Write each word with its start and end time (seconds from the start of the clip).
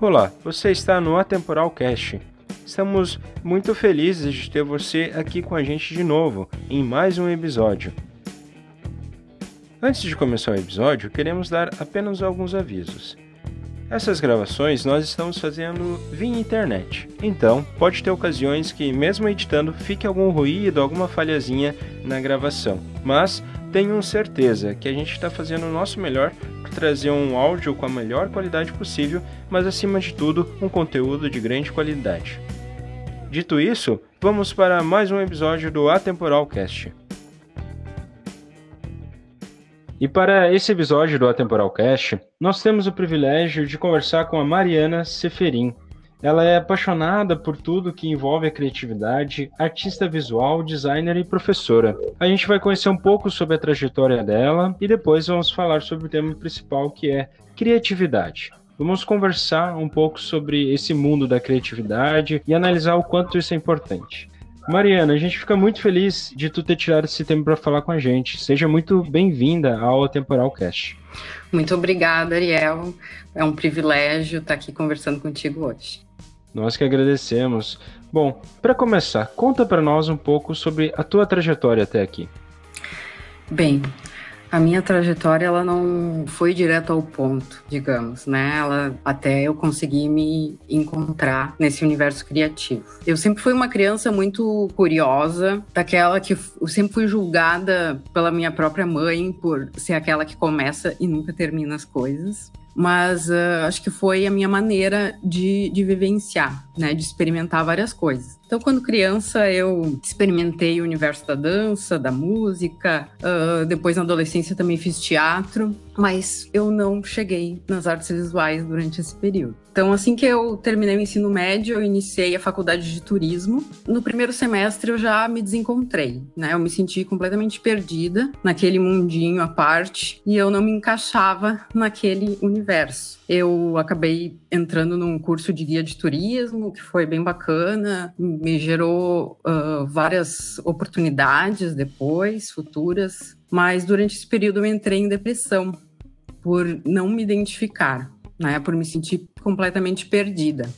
Olá, 0.00 0.32
você 0.42 0.70
está 0.70 0.98
no 0.98 1.18
Atemporal 1.18 1.70
Cast. 1.70 2.18
Estamos 2.64 3.20
muito 3.44 3.74
felizes 3.74 4.32
de 4.32 4.50
ter 4.50 4.62
você 4.62 5.12
aqui 5.14 5.42
com 5.42 5.54
a 5.54 5.62
gente 5.62 5.92
de 5.92 6.02
novo 6.02 6.48
em 6.70 6.82
mais 6.82 7.18
um 7.18 7.28
episódio. 7.28 7.92
Antes 9.82 10.00
de 10.00 10.16
começar 10.16 10.52
o 10.52 10.58
episódio, 10.58 11.10
queremos 11.10 11.50
dar 11.50 11.68
apenas 11.78 12.22
alguns 12.22 12.54
avisos. 12.54 13.14
Essas 13.90 14.20
gravações 14.20 14.86
nós 14.86 15.04
estamos 15.04 15.36
fazendo 15.36 15.98
via 16.10 16.28
internet, 16.28 17.06
então 17.22 17.62
pode 17.78 18.02
ter 18.02 18.10
ocasiões 18.10 18.72
que, 18.72 18.90
mesmo 18.94 19.28
editando, 19.28 19.70
fique 19.74 20.06
algum 20.06 20.30
ruído, 20.30 20.80
alguma 20.80 21.08
falhazinha 21.08 21.76
na 22.02 22.18
gravação. 22.22 22.80
Mas 23.04 23.44
tenham 23.70 24.00
certeza 24.00 24.74
que 24.74 24.88
a 24.88 24.92
gente 24.94 25.12
está 25.12 25.28
fazendo 25.28 25.66
o 25.66 25.72
nosso 25.72 26.00
melhor 26.00 26.32
trazer 26.70 27.10
um 27.10 27.36
áudio 27.36 27.74
com 27.74 27.86
a 27.86 27.88
melhor 27.88 28.28
qualidade 28.30 28.72
possível, 28.72 29.20
mas 29.50 29.66
acima 29.66 30.00
de 30.00 30.14
tudo, 30.14 30.48
um 30.62 30.68
conteúdo 30.68 31.28
de 31.28 31.40
grande 31.40 31.70
qualidade. 31.72 32.40
Dito 33.30 33.60
isso, 33.60 34.00
vamos 34.20 34.52
para 34.52 34.82
mais 34.82 35.10
um 35.10 35.20
episódio 35.20 35.70
do 35.70 35.88
Atemporal 35.88 36.46
Cast. 36.46 36.92
E 40.00 40.08
para 40.08 40.50
esse 40.52 40.72
episódio 40.72 41.18
do 41.18 41.28
Atemporal 41.28 41.70
Cast, 41.70 42.18
nós 42.40 42.62
temos 42.62 42.86
o 42.86 42.92
privilégio 42.92 43.66
de 43.66 43.76
conversar 43.76 44.24
com 44.24 44.40
a 44.40 44.44
Mariana 44.44 45.04
Seferin. 45.04 45.74
Ela 46.22 46.44
é 46.44 46.56
apaixonada 46.56 47.34
por 47.34 47.56
tudo 47.56 47.92
que 47.92 48.08
envolve 48.08 48.46
a 48.46 48.50
criatividade, 48.50 49.50
artista 49.58 50.06
visual, 50.06 50.62
designer 50.62 51.16
e 51.16 51.24
professora. 51.24 51.96
A 52.18 52.26
gente 52.26 52.46
vai 52.46 52.60
conhecer 52.60 52.90
um 52.90 52.96
pouco 52.96 53.30
sobre 53.30 53.56
a 53.56 53.58
trajetória 53.58 54.22
dela 54.22 54.76
e 54.80 54.86
depois 54.86 55.26
vamos 55.26 55.50
falar 55.50 55.80
sobre 55.80 56.06
o 56.06 56.10
tema 56.10 56.34
principal 56.34 56.90
que 56.90 57.10
é 57.10 57.30
criatividade. 57.56 58.50
Vamos 58.78 59.04
conversar 59.04 59.76
um 59.76 59.88
pouco 59.88 60.20
sobre 60.20 60.72
esse 60.72 60.94
mundo 60.94 61.26
da 61.26 61.40
criatividade 61.40 62.42
e 62.46 62.54
analisar 62.54 62.94
o 62.94 63.04
quanto 63.04 63.36
isso 63.36 63.52
é 63.52 63.56
importante. 63.56 64.29
Mariana, 64.70 65.14
a 65.14 65.18
gente 65.18 65.36
fica 65.36 65.56
muito 65.56 65.82
feliz 65.82 66.32
de 66.34 66.48
tu 66.48 66.62
ter 66.62 66.76
tirado 66.76 67.04
esse 67.04 67.24
tempo 67.24 67.44
para 67.44 67.56
falar 67.56 67.82
com 67.82 67.90
a 67.90 67.98
gente. 67.98 68.42
Seja 68.42 68.68
muito 68.68 69.02
bem-vinda 69.02 69.76
ao 69.78 70.08
Temporal 70.08 70.50
Cast. 70.52 70.96
Muito 71.50 71.74
obrigada, 71.74 72.36
Ariel. 72.36 72.94
É 73.34 73.42
um 73.42 73.52
privilégio 73.52 74.38
estar 74.38 74.54
aqui 74.54 74.70
conversando 74.70 75.20
contigo 75.20 75.66
hoje. 75.66 76.02
Nós 76.54 76.76
que 76.76 76.84
agradecemos. 76.84 77.80
Bom, 78.12 78.40
para 78.62 78.72
começar, 78.72 79.26
conta 79.34 79.66
para 79.66 79.82
nós 79.82 80.08
um 80.08 80.16
pouco 80.16 80.54
sobre 80.54 80.92
a 80.96 81.02
tua 81.02 81.26
trajetória 81.26 81.82
até 81.82 82.00
aqui. 82.00 82.28
Bem, 83.50 83.82
a 84.50 84.58
minha 84.58 84.82
trajetória 84.82 85.46
ela 85.46 85.64
não 85.64 86.24
foi 86.26 86.52
direto 86.52 86.92
ao 86.92 87.02
ponto, 87.02 87.62
digamos, 87.68 88.26
né? 88.26 88.58
Ela 88.58 88.94
até 89.04 89.42
eu 89.42 89.54
conseguir 89.54 90.08
me 90.08 90.58
encontrar 90.68 91.54
nesse 91.58 91.84
universo 91.84 92.26
criativo. 92.26 92.84
Eu 93.06 93.16
sempre 93.16 93.42
fui 93.42 93.52
uma 93.52 93.68
criança 93.68 94.10
muito 94.10 94.68
curiosa, 94.74 95.62
daquela 95.72 96.20
que 96.20 96.36
eu 96.60 96.68
sempre 96.68 96.92
fui 96.92 97.06
julgada 97.06 98.02
pela 98.12 98.30
minha 98.30 98.50
própria 98.50 98.86
mãe 98.86 99.32
por 99.32 99.70
ser 99.76 99.94
aquela 99.94 100.24
que 100.24 100.36
começa 100.36 100.96
e 100.98 101.06
nunca 101.06 101.32
termina 101.32 101.74
as 101.74 101.84
coisas 101.84 102.50
mas 102.72 103.28
uh, 103.28 103.66
acho 103.66 103.82
que 103.82 103.90
foi 103.90 104.26
a 104.26 104.30
minha 104.30 104.48
maneira 104.48 105.14
de, 105.22 105.70
de 105.70 105.84
vivenciar, 105.84 106.64
né, 106.78 106.94
de 106.94 107.02
experimentar 107.02 107.64
várias 107.64 107.92
coisas. 107.92 108.39
Então, 108.50 108.58
quando 108.58 108.82
criança, 108.82 109.48
eu 109.48 109.96
experimentei 110.02 110.80
o 110.80 110.82
universo 110.82 111.24
da 111.24 111.36
dança, 111.36 111.96
da 111.96 112.10
música, 112.10 113.06
uh, 113.22 113.64
depois 113.64 113.94
na 113.94 114.02
adolescência 114.02 114.56
também 114.56 114.76
fiz 114.76 115.00
teatro, 115.00 115.72
mas 115.96 116.50
eu 116.52 116.68
não 116.68 117.00
cheguei 117.00 117.62
nas 117.68 117.86
artes 117.86 118.08
visuais 118.08 118.64
durante 118.64 119.00
esse 119.00 119.14
período. 119.14 119.54
Então, 119.70 119.92
assim 119.92 120.16
que 120.16 120.26
eu 120.26 120.56
terminei 120.56 120.96
o 120.96 121.00
ensino 121.00 121.30
médio, 121.30 121.76
eu 121.76 121.82
iniciei 121.82 122.34
a 122.34 122.40
faculdade 122.40 122.92
de 122.92 123.00
turismo. 123.00 123.64
No 123.86 124.02
primeiro 124.02 124.32
semestre, 124.32 124.90
eu 124.90 124.98
já 124.98 125.28
me 125.28 125.40
desencontrei, 125.40 126.20
né? 126.36 126.52
Eu 126.52 126.58
me 126.58 126.68
senti 126.68 127.04
completamente 127.04 127.60
perdida 127.60 128.32
naquele 128.42 128.80
mundinho 128.80 129.40
à 129.40 129.46
parte 129.46 130.20
e 130.26 130.36
eu 130.36 130.50
não 130.50 130.60
me 130.60 130.72
encaixava 130.72 131.60
naquele 131.72 132.36
universo. 132.42 133.20
Eu 133.28 133.78
acabei 133.78 134.39
entrando 134.50 134.96
num 134.96 135.18
curso 135.18 135.52
de 135.52 135.64
guia 135.64 135.82
de 135.82 135.96
turismo, 135.96 136.72
que 136.72 136.82
foi 136.82 137.06
bem 137.06 137.22
bacana, 137.22 138.14
me 138.18 138.58
gerou 138.58 139.38
uh, 139.46 139.86
várias 139.86 140.58
oportunidades 140.64 141.74
depois, 141.74 142.50
futuras, 142.50 143.36
mas 143.50 143.84
durante 143.84 144.16
esse 144.16 144.26
período 144.26 144.60
eu 144.60 144.66
entrei 144.66 144.98
em 144.98 145.08
depressão 145.08 145.72
por 146.42 146.66
não 146.84 147.08
me 147.08 147.22
identificar, 147.22 148.10
né, 148.38 148.58
por 148.58 148.74
me 148.74 148.84
sentir 148.84 149.28
completamente 149.42 150.06
perdida. 150.06 150.68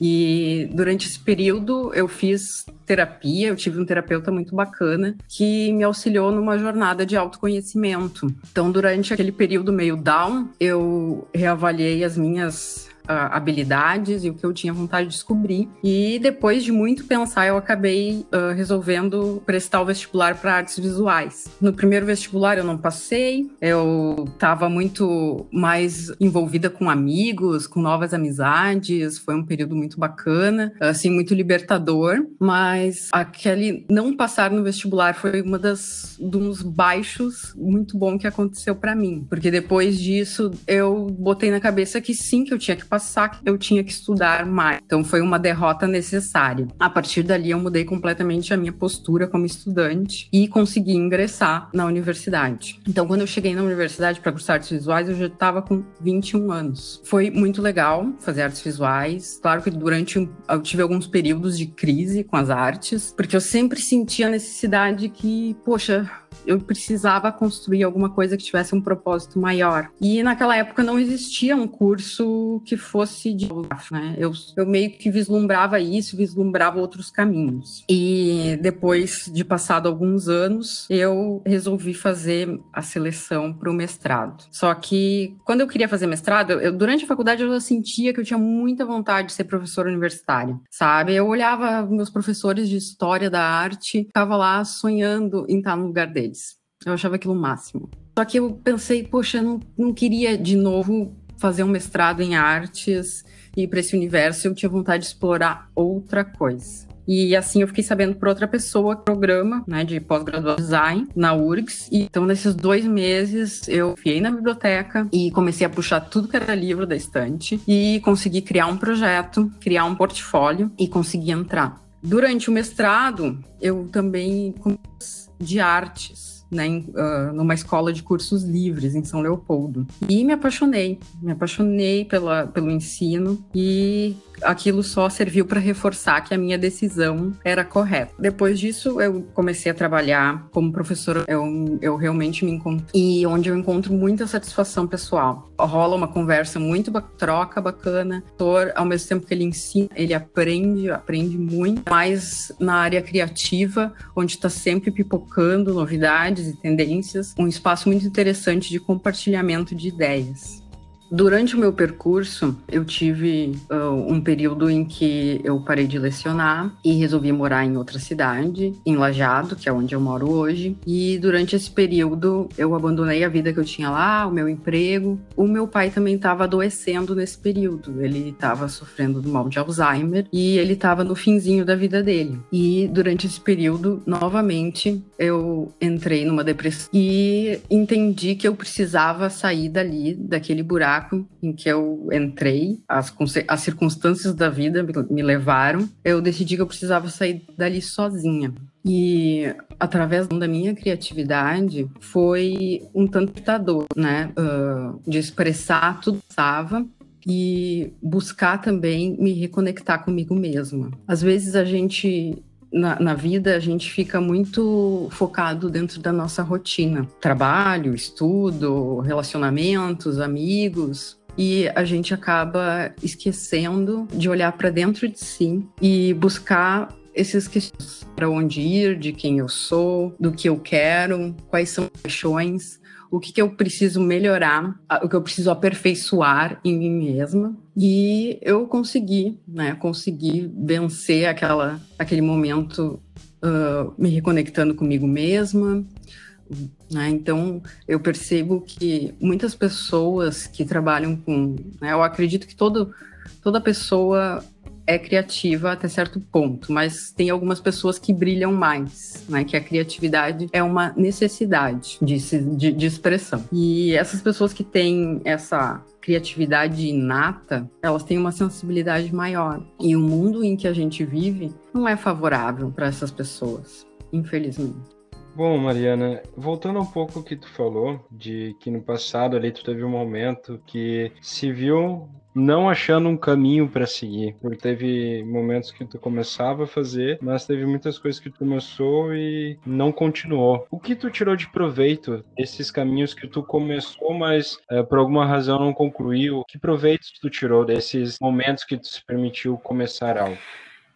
E 0.00 0.68
durante 0.72 1.06
esse 1.06 1.18
período 1.18 1.92
eu 1.94 2.08
fiz 2.08 2.66
terapia, 2.84 3.48
eu 3.48 3.56
tive 3.56 3.78
um 3.78 3.84
terapeuta 3.84 4.32
muito 4.32 4.54
bacana 4.54 5.16
que 5.28 5.72
me 5.72 5.84
auxiliou 5.84 6.32
numa 6.32 6.58
jornada 6.58 7.06
de 7.06 7.16
autoconhecimento. 7.16 8.26
Então, 8.50 8.72
durante 8.72 9.12
aquele 9.12 9.30
período 9.30 9.72
meio 9.72 9.96
down, 9.96 10.48
eu 10.58 11.28
reavaliei 11.32 12.02
as 12.02 12.16
minhas 12.16 12.88
uh, 13.08 13.30
habilidades 13.30 14.24
e 14.24 14.30
o 14.30 14.34
que 14.34 14.44
eu 14.44 14.52
tinha 14.52 14.72
vontade 14.72 15.08
de 15.08 15.14
descobrir. 15.14 15.68
E 15.82 16.18
depois 16.18 16.64
de 16.64 16.72
muito 16.72 17.04
pensar, 17.04 17.46
eu 17.46 17.56
acabei 17.56 18.26
uh, 18.32 18.54
resolvendo 18.54 19.42
prestar 19.44 19.80
o 19.80 19.86
vestibular 19.86 20.36
para 20.36 20.56
artes 20.56 20.78
visuais. 20.78 21.48
No 21.60 21.72
primeiro 21.72 22.06
vestibular 22.06 22.58
eu 22.58 22.64
não 22.64 22.78
passei, 22.78 23.50
eu 23.60 24.24
estava 24.32 24.68
muito 24.68 25.46
mais 25.52 26.12
envolvida 26.20 26.70
com 26.70 26.88
amigos, 26.88 27.66
com 27.66 27.80
novas 27.80 28.14
amizades, 28.14 29.18
foi 29.18 29.34
um 29.34 29.44
período 29.44 29.74
muito 29.74 29.98
bacana, 29.98 30.72
assim, 30.80 31.10
muito 31.10 31.34
libertador, 31.34 32.26
mas 32.38 33.08
aquele 33.12 33.84
não 33.90 34.16
passar 34.16 34.50
no 34.50 34.62
vestibular 34.62 35.14
foi 35.14 35.42
uma 35.42 35.58
das 35.58 36.16
dos 36.20 36.62
baixos 36.62 37.54
muito 37.56 37.96
bom 37.98 38.18
que 38.18 38.26
aconteceu 38.26 38.74
para 38.74 38.94
mim, 38.94 39.26
porque 39.28 39.50
depois 39.50 39.98
disso 39.98 40.50
eu 40.66 41.06
botei 41.06 41.50
na 41.50 41.60
cabeça 41.60 42.00
que 42.00 42.14
sim, 42.14 42.44
que 42.44 42.52
eu 42.52 42.58
tinha 42.58 42.76
que 42.76 42.86
passar, 42.92 43.40
eu 43.42 43.56
tinha 43.56 43.82
que 43.82 43.90
estudar 43.90 44.44
mais. 44.44 44.78
Então 44.84 45.02
foi 45.02 45.22
uma 45.22 45.38
derrota 45.38 45.86
necessária. 45.86 46.68
A 46.78 46.90
partir 46.90 47.22
dali 47.22 47.50
eu 47.50 47.58
mudei 47.58 47.86
completamente 47.86 48.52
a 48.52 48.56
minha 48.58 48.72
postura 48.72 49.26
como 49.26 49.46
estudante 49.46 50.28
e 50.30 50.46
consegui 50.46 50.92
ingressar 50.92 51.70
na 51.72 51.86
universidade. 51.86 52.78
Então 52.86 53.06
quando 53.06 53.22
eu 53.22 53.26
cheguei 53.26 53.54
na 53.54 53.62
universidade 53.62 54.20
para 54.20 54.30
cursar 54.30 54.56
artes 54.56 54.68
visuais, 54.68 55.08
eu 55.08 55.14
já 55.14 55.26
estava 55.26 55.62
com 55.62 55.82
21 56.02 56.52
anos. 56.52 57.00
Foi 57.02 57.30
muito 57.30 57.62
legal 57.62 58.12
fazer 58.20 58.42
artes 58.42 58.60
visuais. 58.60 59.40
Claro 59.40 59.62
que 59.62 59.70
durante 59.70 60.28
eu 60.48 60.60
tive 60.60 60.82
alguns 60.82 61.06
períodos 61.06 61.56
de 61.56 61.64
crise 61.64 62.22
com 62.22 62.36
as 62.36 62.50
artes, 62.50 63.14
porque 63.16 63.34
eu 63.34 63.40
sempre 63.40 63.80
sentia 63.80 64.26
a 64.26 64.30
necessidade 64.30 65.08
que, 65.08 65.56
poxa, 65.64 66.10
eu 66.46 66.58
precisava 66.60 67.30
construir 67.32 67.82
alguma 67.82 68.10
coisa 68.10 68.36
que 68.36 68.44
tivesse 68.44 68.74
um 68.74 68.80
propósito 68.80 69.38
maior. 69.38 69.90
E 70.00 70.22
naquela 70.22 70.56
época 70.56 70.82
não 70.82 70.98
existia 70.98 71.56
um 71.56 71.66
curso 71.66 72.60
que 72.64 72.76
fosse 72.82 73.32
de 73.32 73.48
né? 73.90 74.14
Eu, 74.18 74.32
eu 74.56 74.66
meio 74.66 74.90
que 74.90 75.10
vislumbrava 75.10 75.80
isso, 75.80 76.16
vislumbrava 76.16 76.80
outros 76.80 77.10
caminhos. 77.10 77.84
E 77.88 78.58
depois 78.60 79.30
de 79.32 79.44
passado 79.44 79.88
alguns 79.88 80.28
anos, 80.28 80.86
eu 80.90 81.42
resolvi 81.44 81.94
fazer 81.94 82.60
a 82.72 82.82
seleção 82.82 83.52
para 83.52 83.70
o 83.70 83.74
mestrado. 83.74 84.44
Só 84.50 84.74
que 84.74 85.36
quando 85.44 85.60
eu 85.60 85.68
queria 85.68 85.88
fazer 85.88 86.06
mestrado, 86.06 86.52
eu, 86.52 86.72
durante 86.72 87.04
a 87.04 87.08
faculdade 87.08 87.42
eu 87.42 87.60
sentia 87.60 88.12
que 88.12 88.20
eu 88.20 88.24
tinha 88.24 88.38
muita 88.38 88.84
vontade 88.84 89.28
de 89.28 89.34
ser 89.34 89.44
professora 89.44 89.88
universitária, 89.88 90.58
sabe? 90.70 91.14
Eu 91.14 91.26
olhava 91.26 91.86
meus 91.86 92.10
professores 92.10 92.68
de 92.68 92.76
história 92.76 93.30
da 93.30 93.42
arte, 93.42 94.04
ficava 94.04 94.36
lá 94.36 94.64
sonhando 94.64 95.46
em 95.48 95.58
estar 95.58 95.76
no 95.76 95.86
lugar 95.86 96.06
deles. 96.06 96.56
Eu 96.84 96.92
achava 96.92 97.14
aquilo 97.16 97.34
o 97.34 97.36
máximo. 97.36 97.88
Só 98.18 98.24
que 98.24 98.38
eu 98.38 98.52
pensei, 98.52 99.04
poxa, 99.04 99.38
eu 99.38 99.42
não, 99.42 99.60
não 99.76 99.94
queria 99.94 100.36
de 100.36 100.54
novo 100.54 101.16
fazer 101.42 101.64
um 101.64 101.68
mestrado 101.68 102.22
em 102.22 102.36
artes 102.36 103.24
e 103.56 103.66
para 103.66 103.80
esse 103.80 103.96
universo 103.96 104.46
eu 104.46 104.54
tinha 104.54 104.70
vontade 104.70 105.02
de 105.02 105.08
explorar 105.08 105.68
outra 105.74 106.24
coisa. 106.24 106.86
E 107.06 107.34
assim 107.34 107.62
eu 107.62 107.66
fiquei 107.66 107.82
sabendo 107.82 108.14
por 108.14 108.28
outra 108.28 108.46
pessoa 108.46 108.94
programa 108.94 109.64
né, 109.66 109.82
de 109.82 109.98
pós-graduação 109.98 110.54
design 110.54 111.08
na 111.16 111.34
URGS. 111.34 111.88
E, 111.90 112.04
então, 112.04 112.24
nesses 112.24 112.54
dois 112.54 112.84
meses, 112.84 113.66
eu 113.66 113.96
fiei 113.96 114.20
na 114.20 114.30
biblioteca 114.30 115.08
e 115.12 115.32
comecei 115.32 115.66
a 115.66 115.70
puxar 115.70 116.00
tudo 116.00 116.28
que 116.28 116.36
era 116.36 116.54
livro 116.54 116.86
da 116.86 116.94
estante 116.94 117.60
e 117.66 118.00
consegui 118.04 118.40
criar 118.40 118.68
um 118.68 118.76
projeto, 118.76 119.50
criar 119.60 119.84
um 119.84 119.96
portfólio 119.96 120.70
e 120.78 120.86
consegui 120.86 121.32
entrar. 121.32 121.82
Durante 122.00 122.48
o 122.48 122.52
mestrado, 122.52 123.44
eu 123.60 123.88
também 123.90 124.54
de 125.40 125.58
artes 125.58 126.31
né, 126.52 126.66
em, 126.66 126.78
uh, 126.90 127.32
numa 127.32 127.54
escola 127.54 127.92
de 127.92 128.02
cursos 128.02 128.44
livres 128.44 128.94
em 128.94 129.02
São 129.02 129.20
Leopoldo. 129.20 129.86
E 130.08 130.22
me 130.24 130.32
apaixonei, 130.32 130.98
me 131.20 131.32
apaixonei 131.32 132.04
pela, 132.04 132.46
pelo 132.46 132.70
ensino 132.70 133.42
e 133.54 134.14
aquilo 134.42 134.82
só 134.82 135.08
serviu 135.08 135.44
para 135.46 135.60
reforçar 135.60 136.20
que 136.22 136.34
a 136.34 136.38
minha 136.38 136.58
decisão 136.58 137.32
era 137.44 137.64
correta. 137.64 138.12
Depois 138.18 138.58
disso, 138.58 139.00
eu 139.00 139.22
comecei 139.34 139.70
a 139.70 139.74
trabalhar 139.74 140.48
como 140.50 140.72
professora. 140.72 141.24
Eu, 141.28 141.78
eu 141.80 141.96
realmente 141.96 142.44
me 142.44 142.50
encontro 142.50 142.86
e 142.94 143.26
onde 143.26 143.48
eu 143.48 143.56
encontro 143.56 143.92
muita 143.92 144.26
satisfação 144.26 144.86
pessoal. 144.86 145.50
Rola 145.58 145.96
uma 145.96 146.08
conversa 146.08 146.58
muito 146.58 146.90
ba 146.90 147.00
troca 147.00 147.60
bacana. 147.60 148.22
Ao 148.74 148.84
mesmo 148.84 149.08
tempo 149.08 149.26
que 149.26 149.34
ele 149.34 149.44
ensina, 149.44 149.88
ele 149.94 150.14
aprende, 150.14 150.90
aprende 150.90 151.38
muito. 151.38 151.82
Mais 151.88 152.52
na 152.58 152.74
área 152.74 153.00
criativa, 153.02 153.92
onde 154.16 154.34
está 154.34 154.48
sempre 154.48 154.90
pipocando 154.90 155.74
novidades 155.74 156.41
e 156.48 156.52
tendências. 156.52 157.34
Um 157.38 157.46
espaço 157.46 157.88
muito 157.88 158.06
interessante 158.06 158.70
de 158.70 158.80
compartilhamento 158.80 159.74
de 159.74 159.88
ideias. 159.88 160.62
Durante 161.12 161.54
o 161.54 161.58
meu 161.58 161.74
percurso, 161.74 162.56
eu 162.66 162.86
tive 162.86 163.54
uh, 163.70 164.10
um 164.10 164.18
período 164.18 164.70
em 164.70 164.82
que 164.82 165.42
eu 165.44 165.60
parei 165.60 165.86
de 165.86 165.98
lecionar 165.98 166.74
e 166.82 166.94
resolvi 166.94 167.30
morar 167.30 167.66
em 167.66 167.76
outra 167.76 167.98
cidade, 167.98 168.72
em 168.86 168.96
Lajado, 168.96 169.54
que 169.54 169.68
é 169.68 169.72
onde 169.72 169.94
eu 169.94 170.00
moro 170.00 170.30
hoje. 170.30 170.74
E 170.86 171.18
durante 171.18 171.54
esse 171.54 171.70
período, 171.70 172.48
eu 172.56 172.74
abandonei 172.74 173.22
a 173.24 173.28
vida 173.28 173.52
que 173.52 173.60
eu 173.60 173.64
tinha 173.64 173.90
lá, 173.90 174.26
o 174.26 174.30
meu 174.30 174.48
emprego. 174.48 175.20
O 175.36 175.46
meu 175.46 175.68
pai 175.68 175.90
também 175.90 176.14
estava 176.14 176.44
adoecendo 176.44 177.14
nesse 177.14 177.36
período. 177.36 178.02
Ele 178.02 178.30
estava 178.30 178.66
sofrendo 178.66 179.20
do 179.20 179.28
mal 179.28 179.50
de 179.50 179.58
Alzheimer 179.58 180.26
e 180.32 180.56
ele 180.56 180.72
estava 180.72 181.04
no 181.04 181.14
finzinho 181.14 181.62
da 181.62 181.76
vida 181.76 182.02
dele. 182.02 182.40
E 182.50 182.88
durante 182.90 183.26
esse 183.26 183.38
período, 183.38 184.02
novamente, 184.06 185.04
eu 185.18 185.70
entrei 185.78 186.24
numa 186.24 186.42
depressão 186.42 186.88
e 186.90 187.60
entendi 187.70 188.34
que 188.34 188.48
eu 188.48 188.54
precisava 188.54 189.28
sair 189.28 189.68
dali, 189.68 190.14
daquele 190.14 190.62
buraco 190.62 191.01
buraco 191.02 191.26
em 191.42 191.52
que 191.52 191.68
eu 191.68 192.08
entrei, 192.12 192.80
as, 192.88 193.12
as 193.48 193.60
circunstâncias 193.60 194.34
da 194.34 194.48
vida 194.48 194.86
me 195.10 195.22
levaram, 195.22 195.88
eu 196.04 196.20
decidi 196.20 196.56
que 196.56 196.62
eu 196.62 196.66
precisava 196.66 197.08
sair 197.08 197.44
dali 197.56 197.82
sozinha. 197.82 198.52
E 198.84 199.44
através 199.78 200.26
da 200.26 200.48
minha 200.48 200.74
criatividade 200.74 201.88
foi 202.00 202.82
um 202.94 203.06
tentador, 203.06 203.86
né, 203.96 204.32
uh, 204.36 205.00
de 205.08 205.18
expressar 205.18 206.00
tudo 206.00 206.18
que 206.18 206.30
estava 206.30 206.84
e 207.24 207.92
buscar 208.02 208.60
também 208.60 209.16
me 209.16 209.32
reconectar 209.32 210.04
comigo 210.04 210.34
mesma. 210.34 210.90
Às 211.06 211.22
vezes 211.22 211.54
a 211.54 211.64
gente 211.64 212.42
na, 212.72 212.98
na, 212.98 213.14
vida 213.14 213.54
a 213.54 213.60
gente 213.60 213.90
fica 213.90 214.20
muito 214.20 215.08
focado 215.10 215.68
dentro 215.68 216.00
da 216.00 216.12
nossa 216.12 216.42
rotina. 216.42 217.06
Trabalho, 217.20 217.94
estudo, 217.94 219.00
relacionamentos, 219.00 220.18
amigos. 220.18 221.20
E 221.36 221.68
a 221.74 221.84
gente 221.84 222.12
acaba 222.12 222.92
esquecendo 223.02 224.06
de 224.12 224.28
olhar 224.28 224.52
para 224.52 224.70
dentro 224.70 225.08
de 225.08 225.18
si 225.18 225.66
e 225.80 226.12
buscar 226.14 226.88
esses 227.14 227.46
questões 227.48 228.06
para 228.14 228.28
onde 228.28 228.60
ir, 228.60 228.98
de 228.98 229.12
quem 229.12 229.38
eu 229.38 229.48
sou, 229.48 230.14
do 230.18 230.32
que 230.32 230.48
eu 230.48 230.58
quero, 230.58 231.34
quais 231.48 231.70
são 231.70 231.84
as 231.84 232.02
paixões, 232.02 232.80
o 233.12 233.20
que, 233.20 233.30
que 233.30 233.42
eu 233.42 233.50
preciso 233.50 234.00
melhorar, 234.00 234.74
o 235.02 235.06
que 235.06 235.14
eu 235.14 235.20
preciso 235.20 235.50
aperfeiçoar 235.50 236.58
em 236.64 236.78
mim 236.78 236.90
mesma. 236.90 237.54
E 237.76 238.38
eu 238.40 238.66
consegui, 238.66 239.38
né? 239.46 239.74
Consegui 239.74 240.50
vencer 240.56 241.26
aquela, 241.26 241.78
aquele 241.98 242.22
momento 242.22 242.98
uh, 243.44 243.92
me 243.98 244.08
reconectando 244.08 244.74
comigo 244.74 245.06
mesma. 245.06 245.84
Né? 246.90 247.10
Então, 247.10 247.62
eu 247.86 248.00
percebo 248.00 248.62
que 248.62 249.14
muitas 249.20 249.54
pessoas 249.54 250.46
que 250.46 250.64
trabalham 250.64 251.14
com. 251.14 251.56
Né? 251.82 251.92
Eu 251.92 252.02
acredito 252.02 252.46
que 252.46 252.56
todo, 252.56 252.94
toda 253.42 253.60
pessoa 253.60 254.42
é 254.86 254.98
criativa 254.98 255.72
até 255.72 255.88
certo 255.88 256.20
ponto, 256.20 256.72
mas 256.72 257.12
tem 257.12 257.30
algumas 257.30 257.60
pessoas 257.60 257.98
que 257.98 258.12
brilham 258.12 258.52
mais, 258.52 259.24
né? 259.28 259.44
Que 259.44 259.56
a 259.56 259.60
criatividade 259.60 260.48
é 260.52 260.62
uma 260.62 260.92
necessidade 260.96 261.98
de, 262.00 262.18
de, 262.56 262.72
de 262.72 262.86
expressão. 262.86 263.44
E 263.52 263.94
essas 263.94 264.20
pessoas 264.20 264.52
que 264.52 264.64
têm 264.64 265.20
essa 265.24 265.82
criatividade 266.00 266.88
inata, 266.88 267.70
elas 267.80 268.02
têm 268.02 268.18
uma 268.18 268.32
sensibilidade 268.32 269.14
maior. 269.14 269.62
E 269.80 269.94
o 269.94 270.00
mundo 270.00 270.44
em 270.44 270.56
que 270.56 270.66
a 270.66 270.72
gente 270.72 271.04
vive 271.04 271.54
não 271.72 271.86
é 271.88 271.96
favorável 271.96 272.70
para 272.70 272.88
essas 272.88 273.10
pessoas, 273.10 273.86
infelizmente. 274.12 275.02
Bom, 275.34 275.56
Mariana, 275.56 276.22
voltando 276.36 276.78
um 276.78 276.84
pouco 276.84 277.20
o 277.20 277.22
que 277.22 277.36
tu 277.36 277.48
falou, 277.48 278.04
de 278.10 278.54
que 278.60 278.70
no 278.70 278.82
passado 278.82 279.34
ali 279.34 279.50
tu 279.50 279.64
teve 279.64 279.82
um 279.82 279.88
momento 279.88 280.60
que 280.66 281.10
se 281.22 281.50
viu 281.50 282.06
não 282.34 282.68
achando 282.68 283.08
um 283.08 283.16
caminho 283.16 283.68
para 283.68 283.86
seguir, 283.86 284.36
porque 284.40 284.56
teve 284.56 285.22
momentos 285.24 285.70
que 285.70 285.84
tu 285.84 285.98
começava 285.98 286.64
a 286.64 286.66
fazer, 286.66 287.18
mas 287.20 287.46
teve 287.46 287.66
muitas 287.66 287.98
coisas 287.98 288.20
que 288.20 288.30
tu 288.30 288.38
começou 288.38 289.14
e 289.14 289.58
não 289.66 289.92
continuou. 289.92 290.66
O 290.70 290.78
que 290.78 290.94
tu 290.94 291.10
tirou 291.10 291.36
de 291.36 291.48
proveito 291.48 292.24
desses 292.36 292.70
caminhos 292.70 293.14
que 293.14 293.26
tu 293.26 293.42
começou, 293.42 294.14
mas 294.14 294.58
é, 294.70 294.82
por 294.82 294.98
alguma 294.98 295.26
razão 295.26 295.58
não 295.58 295.72
concluiu? 295.72 296.42
Que 296.48 296.58
proveito 296.58 297.06
tu 297.20 297.28
tirou 297.28 297.64
desses 297.64 298.18
momentos 298.20 298.64
que 298.64 298.76
tu 298.76 298.86
se 298.86 299.04
permitiu 299.04 299.56
começar 299.58 300.18
algo? 300.18 300.38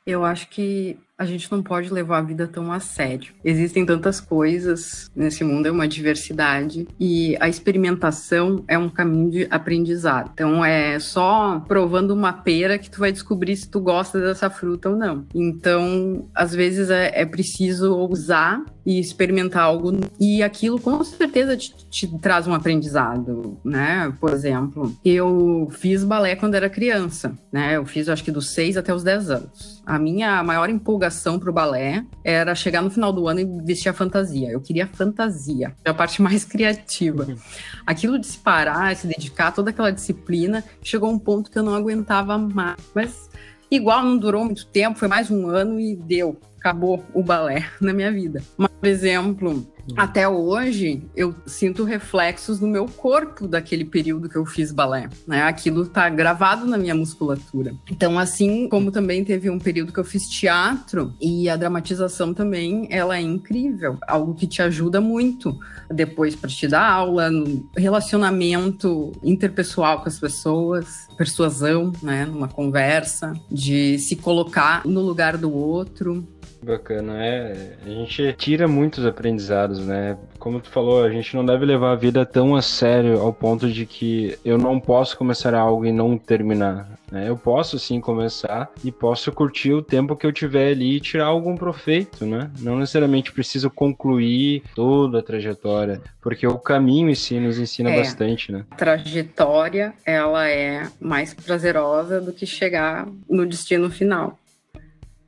Eu 0.07 0.25
acho 0.25 0.49
que 0.49 0.97
a 1.19 1.25
gente 1.25 1.51
não 1.51 1.63
pode 1.63 1.93
levar 1.93 2.19
a 2.19 2.23
vida 2.23 2.47
tão 2.47 2.71
a 2.71 2.79
sério. 2.79 3.33
Existem 3.43 3.87
tantas 3.87 4.21
coisas 4.21 5.11
nesse 5.17 5.43
mundo, 5.43 5.67
é 5.67 5.71
uma 5.71 5.89
diversidade 5.89 6.87
e 7.01 7.37
a 7.41 7.49
experimentação 7.49 8.65
é 8.69 8.77
um 8.77 8.89
caminho 8.89 9.31
de 9.31 9.49
aprendizado. 9.51 10.31
Então 10.35 10.65
é 10.65 10.99
só 10.99 11.61
provando 11.67 12.11
uma 12.11 12.33
pera 12.33 12.79
que 12.79 12.91
tu 12.91 13.01
vai 13.01 13.13
descobrir 13.13 13.57
se 13.57 13.71
tu 13.71 13.81
gosta 13.81 14.21
dessa 14.21 14.51
fruta 14.51 14.91
ou 14.91 14.97
não. 14.97 15.27
Então, 15.35 16.29
às 16.35 16.55
vezes 16.55 16.91
é, 16.91 17.11
é 17.15 17.25
preciso 17.25 17.95
ousar 17.95 18.63
e 18.87 19.01
experimentar 19.01 19.65
algo 19.65 19.91
e 20.19 20.45
aquilo 20.45 20.81
com 20.81 21.03
certeza 21.03 21.57
te, 21.57 21.75
te 21.91 22.19
traz 22.19 22.47
um 22.47 22.55
aprendizado, 22.55 23.59
né? 23.65 24.15
Por 24.21 24.33
exemplo, 24.33 24.97
eu 25.05 25.69
fiz 25.73 26.05
balé 26.05 26.37
quando 26.37 26.55
era 26.55 26.71
criança, 26.71 27.37
né? 27.53 27.77
Eu 27.77 27.85
fiz 27.85 28.09
acho 28.09 28.23
que 28.23 28.31
dos 28.31 28.51
6 28.51 28.77
até 28.77 28.95
os 28.95 29.03
10 29.03 29.31
anos. 29.31 29.83
A 29.85 29.99
minha 29.99 30.41
maior 30.45 30.71
empolgação 30.71 31.37
pro 31.37 31.53
balé 31.53 32.05
era 32.23 32.55
chegar 32.55 32.81
no 32.81 32.91
final 32.91 33.13
do 33.13 33.27
ano 33.27 33.41
e 33.41 33.45
vestir 33.65 33.89
a 33.89 33.93
fantasia. 33.93 34.51
Eu 34.51 34.61
queria 34.61 34.87
fantasia, 34.87 35.75
é 35.85 35.91
a 35.91 35.95
parte 35.95 36.23
mais 36.23 36.45
criativa. 36.45 37.27
Aquilo 37.85 38.21
de 38.21 38.27
se 38.27 38.39
parar, 38.39 38.95
se 38.95 39.09
dedicar, 39.09 39.51
toda 39.51 39.71
aquela 39.71 39.91
disciplina, 39.91 40.63
chegou 40.81 41.11
um 41.11 41.19
ponto 41.19 41.51
que 41.51 41.59
eu 41.59 41.63
não 41.65 41.75
aguentava 41.75 42.39
mais. 42.39 42.77
Mas 42.95 43.29
igual 43.69 44.05
não 44.05 44.17
durou 44.17 44.45
muito 44.45 44.67
tempo, 44.67 44.99
foi 44.99 45.09
mais 45.09 45.29
um 45.29 45.49
ano 45.49 45.81
e 45.81 45.97
deu. 45.97 46.39
Acabou 46.67 47.05
o 47.15 47.23
balé 47.23 47.69
na 47.81 47.93
minha 47.93 48.11
vida. 48.11 48.43
Mas, 48.57 48.71
por 48.81 48.89
exemplo, 48.89 49.67
até 49.95 50.29
hoje, 50.29 51.03
eu 51.15 51.35
sinto 51.47 51.85
reflexos 51.85 52.61
no 52.61 52.67
meu 52.67 52.87
corpo 52.87 53.47
daquele 53.47 53.85
período 53.85 54.29
que 54.29 54.37
eu 54.37 54.45
fiz 54.45 54.73
balé, 54.73 55.09
né? 55.27 55.43
Aquilo 55.43 55.87
tá 55.87 56.09
gravado 56.09 56.67
na 56.67 56.77
minha 56.77 56.95
musculatura. 56.95 57.75
Então, 57.91 58.19
assim 58.19 58.69
como 58.69 58.91
também 58.91 59.25
teve 59.25 59.49
um 59.49 59.59
período 59.59 59.93
que 59.93 60.01
eu 60.01 60.05
fiz 60.05 60.29
teatro 60.29 61.15
e 61.21 61.49
a 61.49 61.57
dramatização 61.57 62.35
também, 62.35 62.89
ela 62.91 63.17
é 63.17 63.21
incrível, 63.21 63.99
algo 64.09 64.35
que 64.35 64.47
te 64.47 64.61
ajuda 64.61 65.01
muito 65.01 65.57
depois 65.91 66.35
para 66.35 66.51
te 66.51 66.67
dar 66.67 66.89
aula, 66.91 67.31
no 67.31 67.69
relacionamento 67.77 69.13
interpessoal 69.23 70.01
com 70.01 70.09
as 70.09 70.19
pessoas, 70.19 71.07
persuasão, 71.17 71.93
né, 72.03 72.27
numa 72.27 72.49
conversa, 72.49 73.33
de 73.51 73.99
se 73.99 74.17
colocar 74.17 74.85
no 74.85 75.01
lugar 75.01 75.37
do 75.37 75.53
outro. 75.53 76.27
Bacana, 76.67 77.25
é. 77.25 77.77
A 77.87 77.89
gente 77.89 78.33
tira 78.33 78.67
muitos 78.67 79.07
aprendizados, 79.07 79.87
né? 79.87 80.19
Como 80.37 80.61
tu 80.61 80.69
falou, 80.69 81.05
a 81.05 81.11
gente 81.11 81.37
não 81.37 81.47
deve 81.47 81.65
levar 81.65 81.93
a 81.93 81.97
vida 81.97 82.27
tão 82.27 82.57
a 82.57 82.61
sério 82.61 83.21
ao 83.21 83.33
ponto 83.33 83.71
de 83.71 83.87
que 83.87 84.37
eu 84.45 84.59
não 84.59 84.81
posso 84.81 85.17
começar 85.17 85.55
algo 85.55 85.87
e 85.87 85.93
não 85.93 86.19
terminar. 86.19 86.89
Né? 87.11 87.29
Eu 87.29 87.37
posso 87.37 87.79
sim 87.79 88.01
começar 88.01 88.69
e 88.83 88.91
posso 88.91 89.31
curtir 89.31 89.75
o 89.75 89.81
tempo 89.81 90.17
que 90.17 90.27
eu 90.27 90.33
tiver 90.33 90.73
ali 90.73 90.97
e 90.97 91.01
tirar 91.01 91.27
algum 91.27 91.57
proveito, 91.57 92.27
né? 92.27 92.51
Não 92.59 92.77
necessariamente 92.77 93.31
preciso 93.31 93.71
concluir 93.71 94.65
toda 94.75 95.21
a 95.21 95.23
trajetória, 95.23 96.01
porque 96.21 96.49
o 96.49 96.59
caminho 96.59 97.09
em 97.09 97.15
si 97.15 97.39
nos 97.39 97.61
ensina 97.61 97.91
é, 97.91 97.99
bastante, 97.99 98.51
né? 98.51 98.65
A 98.73 98.75
trajetória, 98.75 99.95
ela 100.05 100.49
é 100.49 100.89
mais 100.99 101.33
prazerosa 101.33 102.21
do 102.21 102.33
que 102.33 102.45
chegar 102.45 103.07
no 103.31 103.47
destino 103.47 103.89
final. 103.89 104.37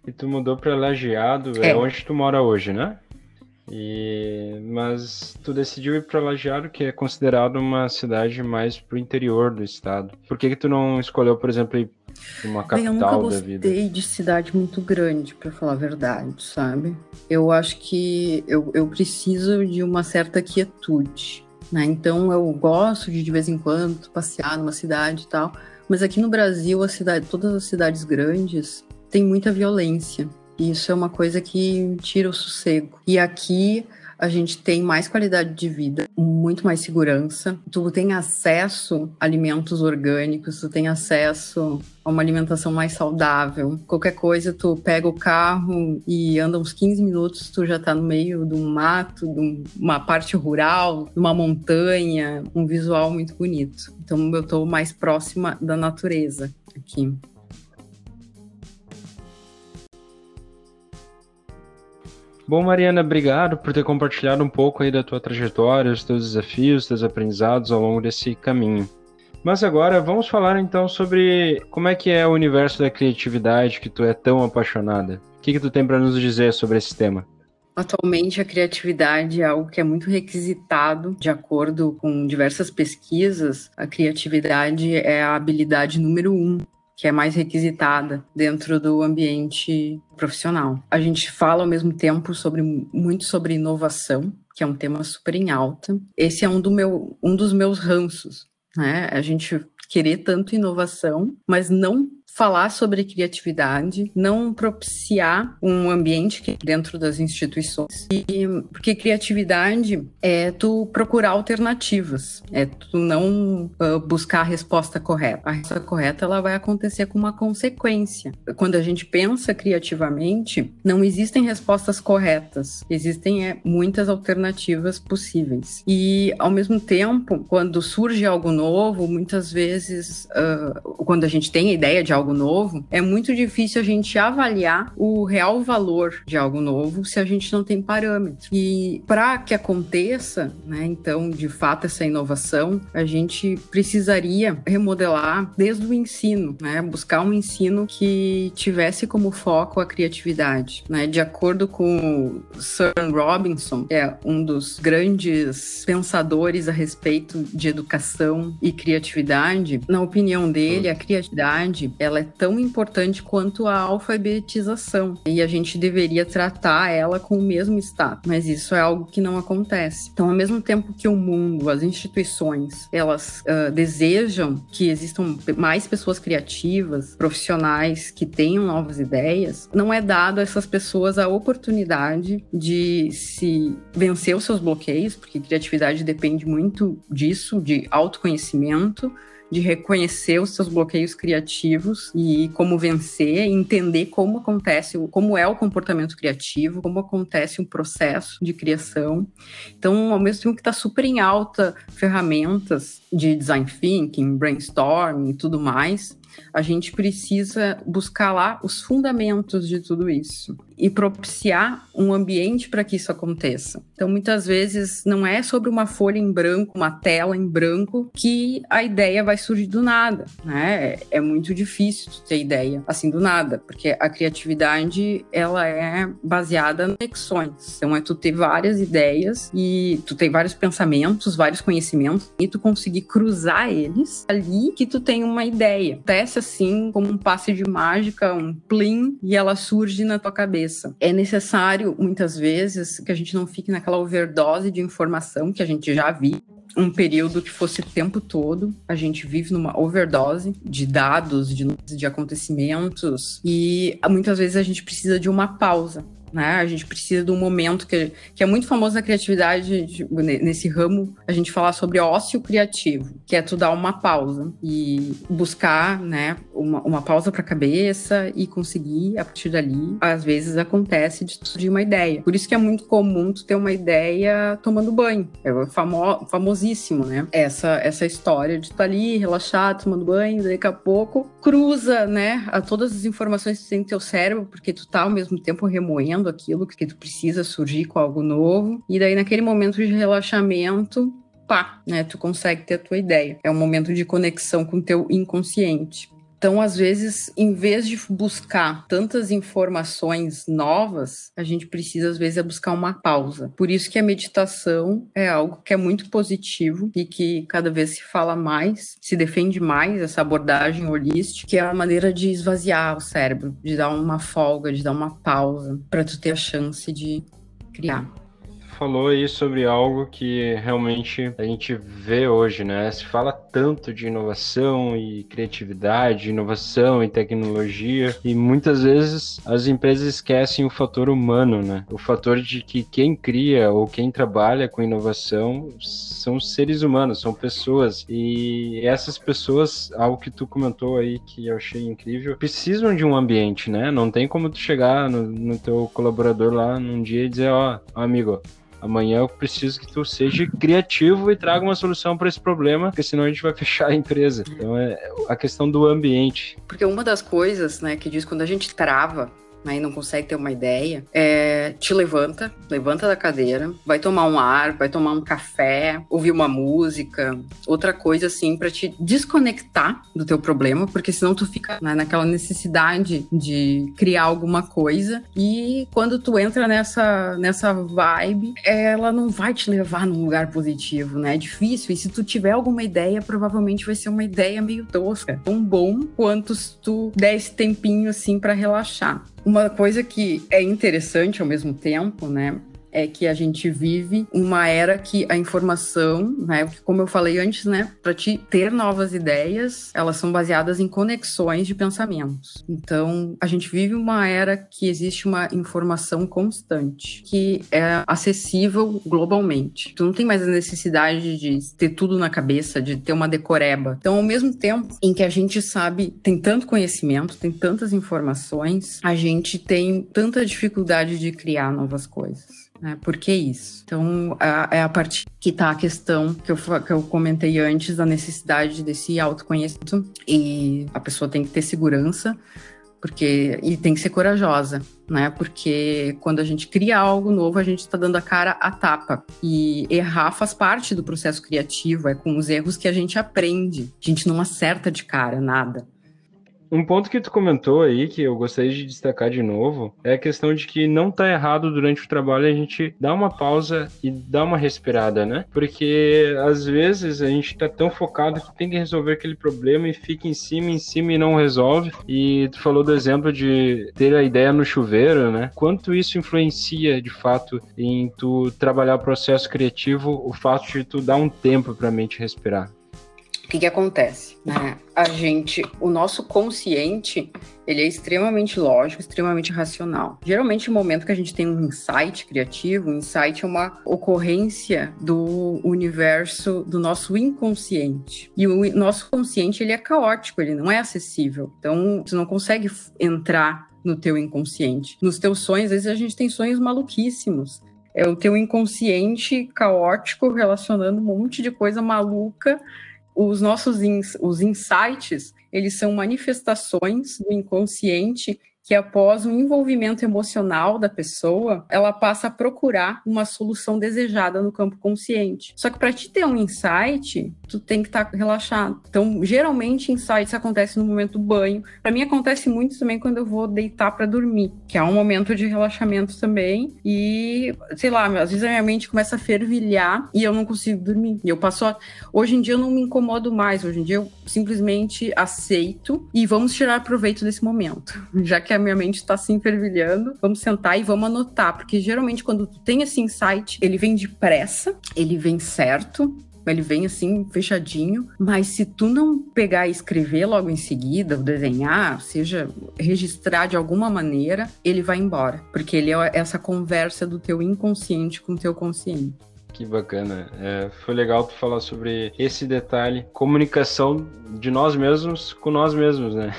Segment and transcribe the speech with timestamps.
[0.08, 1.68] E tu mudou para Lajeado, é.
[1.68, 2.96] é onde tu mora hoje, né?
[3.70, 4.58] E...
[4.64, 9.62] Mas tu decidiu ir para Lajeado, que é considerado uma cidade mais pro interior do
[9.62, 10.16] estado.
[10.26, 11.90] Por que que tu não escolheu, por exemplo, ir
[12.42, 13.88] Uma capital Bem, eu nunca da gostei vida.
[13.90, 16.96] de cidade muito grande, para falar a verdade, sabe?
[17.28, 21.84] Eu acho que eu, eu preciso de uma certa quietude, né?
[21.84, 25.52] Então eu gosto de de vez em quando passear numa cidade e tal,
[25.86, 30.28] mas aqui no Brasil, a cidade, todas as cidades grandes têm muita violência.
[30.58, 32.98] E isso é uma coisa que tira o sossego.
[33.06, 33.86] E aqui
[34.18, 37.56] a gente tem mais qualidade de vida, muito mais segurança.
[37.70, 43.78] Tu tem acesso a alimentos orgânicos, tu tem acesso a uma alimentação mais saudável.
[43.86, 48.02] Qualquer coisa, tu pega o carro e anda uns 15 minutos, tu já tá no
[48.02, 53.94] meio de um mato, de uma parte rural, uma montanha, um visual muito bonito.
[54.04, 57.16] Então eu tô mais próxima da natureza aqui.
[62.48, 66.84] Bom, Mariana, obrigado por ter compartilhado um pouco aí da tua trajetória, os teus desafios,
[66.84, 68.88] os teus aprendizados ao longo desse caminho.
[69.44, 73.90] Mas agora vamos falar então sobre como é que é o universo da criatividade que
[73.90, 75.20] tu é tão apaixonada.
[75.36, 77.26] O que, que tu tem para nos dizer sobre esse tema?
[77.76, 83.70] Atualmente, a criatividade é algo que é muito requisitado, de acordo com diversas pesquisas.
[83.76, 86.56] A criatividade é a habilidade número um
[86.98, 90.82] que é mais requisitada dentro do ambiente profissional.
[90.90, 95.36] A gente fala ao mesmo tempo sobre muito sobre inovação, que é um tema super
[95.36, 95.96] em alta.
[96.16, 99.08] Esse é um, do meu, um dos meus ranços, né?
[99.12, 106.56] A gente querer tanto inovação, mas não falar sobre criatividade, não propiciar um ambiente que
[106.64, 108.06] dentro das instituições.
[108.12, 115.42] E, porque criatividade é tu procurar alternativas, é tu não uh, buscar a resposta correta.
[115.48, 118.30] A resposta correta ela vai acontecer com uma consequência.
[118.54, 125.82] Quando a gente pensa criativamente, não existem respostas corretas, existem é, muitas alternativas possíveis.
[125.88, 131.70] E ao mesmo tempo, quando surge algo novo, muitas vezes, uh, quando a gente tem
[131.70, 136.22] a ideia de algo algo novo, é muito difícil a gente avaliar o real valor
[136.26, 138.48] de algo novo se a gente não tem parâmetro.
[138.52, 145.86] E para que aconteça, né, então, de fato, essa inovação, a gente precisaria remodelar desde
[145.86, 150.84] o ensino, né, buscar um ensino que tivesse como foco a criatividade.
[150.88, 151.06] Né?
[151.06, 157.68] De acordo com o Sir Robinson, que é um dos grandes pensadores a respeito de
[157.68, 165.14] educação e criatividade, na opinião dele, a criatividade ela é tão importante quanto a alfabetização.
[165.26, 169.20] E a gente deveria tratar ela com o mesmo status, mas isso é algo que
[169.20, 170.10] não acontece.
[170.12, 175.86] Então, ao mesmo tempo que o mundo, as instituições, elas uh, desejam que existam mais
[175.86, 182.44] pessoas criativas, profissionais que tenham novas ideias, não é dado a essas pessoas a oportunidade
[182.52, 189.12] de se vencer os seus bloqueios, porque criatividade depende muito disso, de autoconhecimento
[189.50, 195.56] de reconhecer os seus bloqueios criativos e como vencer, entender como acontece, como é o
[195.56, 199.26] comportamento criativo, como acontece um processo de criação.
[199.78, 205.34] Então, ao mesmo tempo que está super em alta ferramentas de design thinking, brainstorming e
[205.34, 206.18] tudo mais,
[206.52, 212.84] a gente precisa buscar lá os fundamentos de tudo isso e propiciar um ambiente para
[212.84, 213.82] que isso aconteça.
[213.94, 218.62] Então, muitas vezes, não é sobre uma folha em branco, uma tela em branco, que
[218.70, 220.96] a ideia vai surgir do nada, né?
[221.10, 226.94] É, muito difícil ter ideia assim do nada, porque a criatividade, ela é baseada em
[226.94, 227.76] conexões.
[227.76, 232.60] Então, é tu ter várias ideias e tu ter vários pensamentos, vários conhecimentos, e tu
[232.60, 235.98] conseguir cruzar eles ali que tu tem uma ideia.
[236.28, 240.48] Acontece assim, como um passe de mágica, um plim, e ela surge na tua cabeça
[240.58, 240.94] cabeça.
[241.00, 245.66] É necessário, muitas vezes, que a gente não fique naquela overdose de informação que a
[245.66, 246.40] gente já viu
[246.76, 248.74] um período que fosse o tempo todo.
[248.86, 254.82] A gente vive numa overdose de dados, de, de acontecimentos, e muitas vezes a gente
[254.84, 256.56] precisa de uma pausa né?
[256.56, 260.68] A gente precisa de um momento que, que é muito famoso na criatividade, de, nesse
[260.68, 266.00] ramo, a gente falar sobre ócio criativo, que é tu dar uma pausa e buscar,
[266.00, 271.24] né, uma, uma pausa para a cabeça e conseguir, a partir dali, às vezes acontece
[271.24, 272.22] de surgir uma ideia.
[272.22, 275.28] Por isso que é muito comum tu ter uma ideia tomando banho.
[275.44, 277.26] É famo, famosíssimo, né?
[277.32, 282.44] Essa, essa história de estar tá ali, relaxado, tomando banho, daqui a pouco cruza, né,
[282.48, 285.40] a todas as informações que tu tem no teu cérebro, porque tu tá ao mesmo
[285.40, 288.82] tempo remoendo aquilo que tu precisa surgir com algo novo.
[288.88, 291.12] E daí, naquele momento de relaxamento,
[291.46, 292.02] pá, né?
[292.02, 293.38] Tu consegue ter a tua ideia.
[293.44, 296.10] É um momento de conexão com o teu inconsciente.
[296.38, 302.38] Então, às vezes, em vez de buscar tantas informações novas, a gente precisa, às vezes,
[302.38, 303.52] é buscar uma pausa.
[303.56, 307.96] Por isso que a meditação é algo que é muito positivo e que cada vez
[307.96, 312.96] se fala mais, se defende mais essa abordagem holística, que é a maneira de esvaziar
[312.96, 316.92] o cérebro, de dar uma folga, de dar uma pausa, para tu ter a chance
[316.92, 317.24] de
[317.72, 318.08] criar
[318.78, 322.88] falou aí sobre algo que realmente a gente vê hoje, né?
[322.92, 330.06] Se fala tanto de inovação e criatividade, inovação e tecnologia, e muitas vezes as empresas
[330.06, 331.84] esquecem o fator humano, né?
[331.90, 337.34] O fator de que quem cria ou quem trabalha com inovação são seres humanos, são
[337.34, 338.06] pessoas.
[338.08, 343.16] E essas pessoas, algo que tu comentou aí que eu achei incrível, precisam de um
[343.16, 343.90] ambiente, né?
[343.90, 347.80] Não tem como tu chegar no, no teu colaborador lá num dia e dizer, ó,
[347.94, 348.40] oh, amigo,
[348.80, 353.02] Amanhã eu preciso que tu seja criativo e traga uma solução para esse problema, porque
[353.02, 354.44] senão a gente vai fechar a empresa.
[354.48, 354.96] Então é
[355.28, 356.56] a questão do ambiente.
[356.66, 359.30] Porque uma das coisas, né, que diz quando a gente trava
[359.64, 364.26] né, e não consegue ter uma ideia, é, te levanta, levanta da cadeira, vai tomar
[364.26, 370.02] um ar, vai tomar um café, ouvir uma música, outra coisa assim para te desconectar
[370.14, 375.86] do teu problema, porque senão tu fica né, naquela necessidade de criar alguma coisa e
[375.92, 381.34] quando tu entra nessa nessa vibe, ela não vai te levar num lugar positivo, né?
[381.34, 381.92] É difícil.
[381.92, 386.00] E se tu tiver alguma ideia, provavelmente vai ser uma ideia meio tosca, tão bom
[386.16, 389.24] quanto se tu der esse tempinho assim para relaxar.
[389.48, 392.60] Uma coisa que é interessante ao mesmo tempo, né?
[392.92, 397.64] É que a gente vive uma era que a informação, né, como eu falei antes,
[397.64, 402.64] né, para te ter novas ideias, elas são baseadas em conexões de pensamentos.
[402.68, 409.94] Então, a gente vive uma era que existe uma informação constante, que é acessível globalmente.
[409.94, 413.96] Tu não tem mais a necessidade de ter tudo na cabeça, de ter uma decoreba.
[413.98, 419.00] Então, ao mesmo tempo em que a gente sabe, tem tanto conhecimento, tem tantas informações,
[419.02, 422.67] a gente tem tanta dificuldade de criar novas coisas.
[422.80, 422.96] Né?
[423.02, 423.82] Por que isso?
[423.84, 427.96] Então, a, é a parte que está a questão que eu, que eu comentei antes,
[427.96, 430.04] da necessidade desse autoconhecimento.
[430.26, 432.36] E a pessoa tem que ter segurança,
[433.00, 435.30] porque e tem que ser corajosa, né?
[435.30, 439.24] Porque quando a gente cria algo novo, a gente está dando a cara a tapa.
[439.42, 443.92] E errar faz parte do processo criativo, é com os erros que a gente aprende.
[444.02, 445.86] A gente não acerta de cara nada.
[446.70, 450.18] Um ponto que tu comentou aí, que eu gostaria de destacar de novo, é a
[450.18, 454.10] questão de que não tá errado durante o trabalho a gente dar uma pausa e
[454.10, 455.44] dar uma respirada, né?
[455.50, 459.94] Porque às vezes a gente tá tão focado que tem que resolver aquele problema e
[459.94, 461.90] fica em cima, em cima e não resolve.
[462.06, 465.50] E tu falou do exemplo de ter a ideia no chuveiro, né?
[465.54, 471.00] Quanto isso influencia de fato em tu trabalhar o processo criativo, o fato de tu
[471.00, 472.70] dar um tempo pra mente respirar?
[473.48, 474.36] O que, que acontece?
[474.44, 474.76] Né?
[474.94, 477.32] A gente, o nosso consciente,
[477.66, 480.20] ele é extremamente lógico, extremamente racional.
[480.22, 484.92] Geralmente, no momento que a gente tem um insight criativo, um insight é uma ocorrência
[485.00, 488.30] do universo do nosso inconsciente.
[488.36, 491.50] E o nosso consciente, ele é caótico, ele não é acessível.
[491.58, 494.98] Então, você não consegue entrar no teu inconsciente.
[495.00, 497.62] Nos teus sonhos, às vezes a gente tem sonhos maluquíssimos
[497.94, 502.60] é o teu inconsciente caótico relacionando um monte de coisa maluca
[503.18, 510.78] os nossos ins, os insights, eles são manifestações do inconsciente que após o envolvimento emocional
[510.78, 515.54] da pessoa, ela passa a procurar uma solução desejada no campo consciente.
[515.56, 518.78] Só que para te ter um insight, tu tem que estar tá relaxado.
[518.86, 521.62] Então, geralmente insights acontecem no momento do banho.
[521.82, 525.34] Para mim acontece muito também quando eu vou deitar para dormir, que é um momento
[525.34, 526.76] de relaxamento também.
[526.84, 530.84] E, sei lá, às vezes a minha mente começa a fervilhar e eu não consigo
[530.84, 531.18] dormir.
[531.24, 531.74] Eu passo a...
[532.12, 536.26] hoje em dia eu não me incomodo mais, hoje em dia eu simplesmente aceito e
[536.26, 537.98] vamos tirar proveito desse momento.
[538.22, 542.24] Já que a minha mente está assim fervilhando, vamos sentar e vamos anotar, porque geralmente
[542.24, 546.16] quando tu tem esse insight, ele vem depressa, ele vem certo,
[546.50, 551.22] ele vem assim, fechadinho, mas se tu não pegar e escrever logo em seguida, ou
[551.22, 557.18] desenhar, seja registrar de alguma maneira, ele vai embora, porque ele é essa conversa do
[557.18, 559.14] teu inconsciente com o teu consciente.
[559.52, 560.30] Que bacana.
[560.38, 564.06] É, foi legal tu falar sobre esse detalhe, comunicação
[564.38, 566.32] de nós mesmos com nós mesmos, né?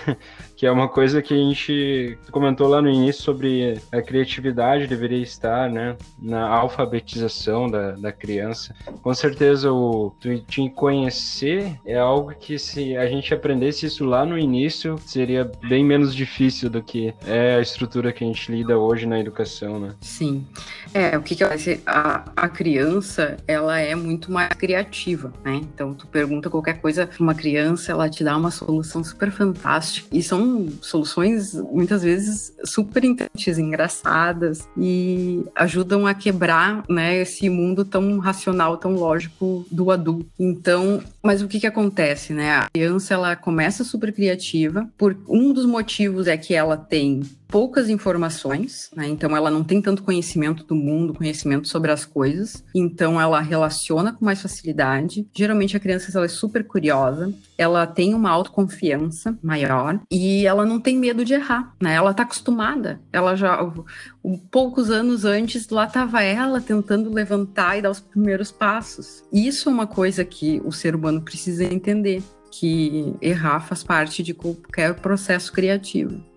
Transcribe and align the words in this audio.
Que 0.60 0.66
é 0.66 0.72
uma 0.72 0.90
coisa 0.90 1.22
que 1.22 1.34
a 1.34 1.38
gente 1.38 2.18
comentou 2.32 2.68
lá 2.68 2.82
no 2.82 2.90
início 2.90 3.24
sobre 3.24 3.80
a 3.94 4.02
criatividade 4.02 4.88
deveria 4.88 5.24
estar, 5.24 5.70
né, 5.70 5.96
na 6.22 6.50
alfabetização 6.50 7.70
da, 7.70 7.92
da 7.92 8.12
criança. 8.12 8.76
Com 9.02 9.14
certeza 9.14 9.72
o 9.72 10.14
te 10.20 10.70
conhecer 10.72 11.80
é 11.86 11.98
algo 11.98 12.36
que 12.38 12.60
se 12.60 12.98
a 12.98 13.08
gente 13.08 13.34
aprendesse 13.34 13.86
isso 13.86 14.04
lá 14.04 14.26
no 14.26 14.38
início, 14.38 14.98
seria 15.06 15.50
bem 15.70 15.82
menos 15.82 16.14
difícil 16.14 16.70
do 16.70 16.84
que 16.84 17.14
é 17.26 17.56
a 17.56 17.62
estrutura 17.62 18.12
que 18.12 18.26
a 18.26 18.28
gente 18.28 18.52
lida 18.52 18.78
hoje 18.78 19.06
na 19.06 19.18
educação, 19.18 19.80
né? 19.80 19.96
Sim. 20.02 20.46
É, 20.94 21.18
o 21.18 21.22
que 21.22 21.38
que 21.38 21.44
a, 21.86 22.26
a 22.36 22.50
criança, 22.50 23.38
ela 23.48 23.80
é 23.80 23.96
muito 23.96 24.30
mais 24.30 24.50
criativa, 24.56 25.32
né? 25.42 25.56
Então, 25.56 25.94
tu 25.94 26.06
pergunta 26.06 26.50
qualquer 26.50 26.82
coisa 26.82 27.08
pra 27.08 27.24
uma 27.24 27.34
criança, 27.34 27.94
ela 27.94 28.10
te 28.10 28.26
dá 28.26 28.36
uma 28.36 28.52
solução 28.52 29.02
super 29.06 29.32
fantástica. 29.32 30.10
E 30.12 30.22
são 30.22 30.49
soluções, 30.82 31.54
muitas 31.54 32.04
vezes, 32.04 32.54
super 32.64 33.04
interessantes, 33.04 33.58
engraçadas 33.58 34.68
e 34.78 35.44
ajudam 35.56 36.06
a 36.06 36.14
quebrar, 36.14 36.84
né, 36.90 37.22
esse 37.22 37.50
mundo 37.50 37.86
tão 37.86 38.18
racional, 38.20 38.78
tão 38.78 38.94
lógico 38.94 39.66
do 39.72 39.92
adulto. 39.92 40.30
Então, 40.40 41.02
mas 41.22 41.42
o 41.42 41.48
que 41.48 41.60
que 41.60 41.68
acontece, 41.68 42.34
né? 42.34 42.52
A 42.52 42.70
criança, 42.70 43.14
ela 43.14 43.36
começa 43.36 43.84
super 43.84 44.12
criativa, 44.14 44.90
por 44.98 45.16
um 45.28 45.54
dos 45.54 45.66
motivos 45.66 46.28
é 46.28 46.38
que 46.38 46.54
ela 46.54 46.78
tem 46.78 47.22
poucas 47.50 47.90
informações, 47.90 48.90
né? 48.96 49.08
Então 49.08 49.36
ela 49.36 49.50
não 49.50 49.64
tem 49.64 49.82
tanto 49.82 50.04
conhecimento 50.04 50.64
do 50.64 50.76
mundo, 50.76 51.14
conhecimento 51.14 51.68
sobre 51.68 51.92
as 51.92 52.06
coisas. 52.06 52.64
Então 52.74 53.20
ela 53.20 53.42
relaciona 53.42 54.14
com 54.14 54.24
mais 54.24 54.42
facilidade. 54.42 55.28
Geralmente 55.36 55.76
a 55.76 55.80
criança 55.80 56.16
ela 56.16 56.26
é 56.26 56.30
super 56.30 56.66
curiosa, 56.66 57.34
ela 57.58 57.86
tem 57.88 58.14
uma 58.14 58.30
autoconfiança 58.30 59.38
maior 59.44 60.00
e 60.12 60.46
ela 60.46 60.66
não 60.66 60.80
tem 60.80 60.98
medo 60.98 61.26
de 61.26 61.34
errar, 61.34 61.74
né? 61.82 61.96
Ela 61.96 62.14
tá 62.14 62.24
acostumada. 62.24 63.02
Ela 63.12 63.36
já 63.36 63.60
poucos 64.52 64.92
anos 64.92 65.26
antes 65.26 65.68
lá 65.70 65.86
estava 65.86 66.22
ela 66.22 66.62
tentando 66.62 67.12
levantar 67.12 67.78
e 67.78 67.82
dar 67.82 67.90
os 67.90 68.00
primeiros 68.00 68.52
passos. 68.52 69.24
Isso 69.34 69.70
é 69.70 69.72
uma 69.72 69.88
coisa 69.88 70.24
que 70.24 70.62
o 70.64 70.72
ser 70.72 70.96
humano 70.96 71.22
precisa 71.22 71.64
entender 71.64 72.22
que 72.52 73.16
errar 73.22 73.60
faz 73.60 73.84
parte 73.84 74.24
de 74.24 74.34
qualquer 74.34 74.96
processo 74.96 75.52
criativo. 75.52 76.29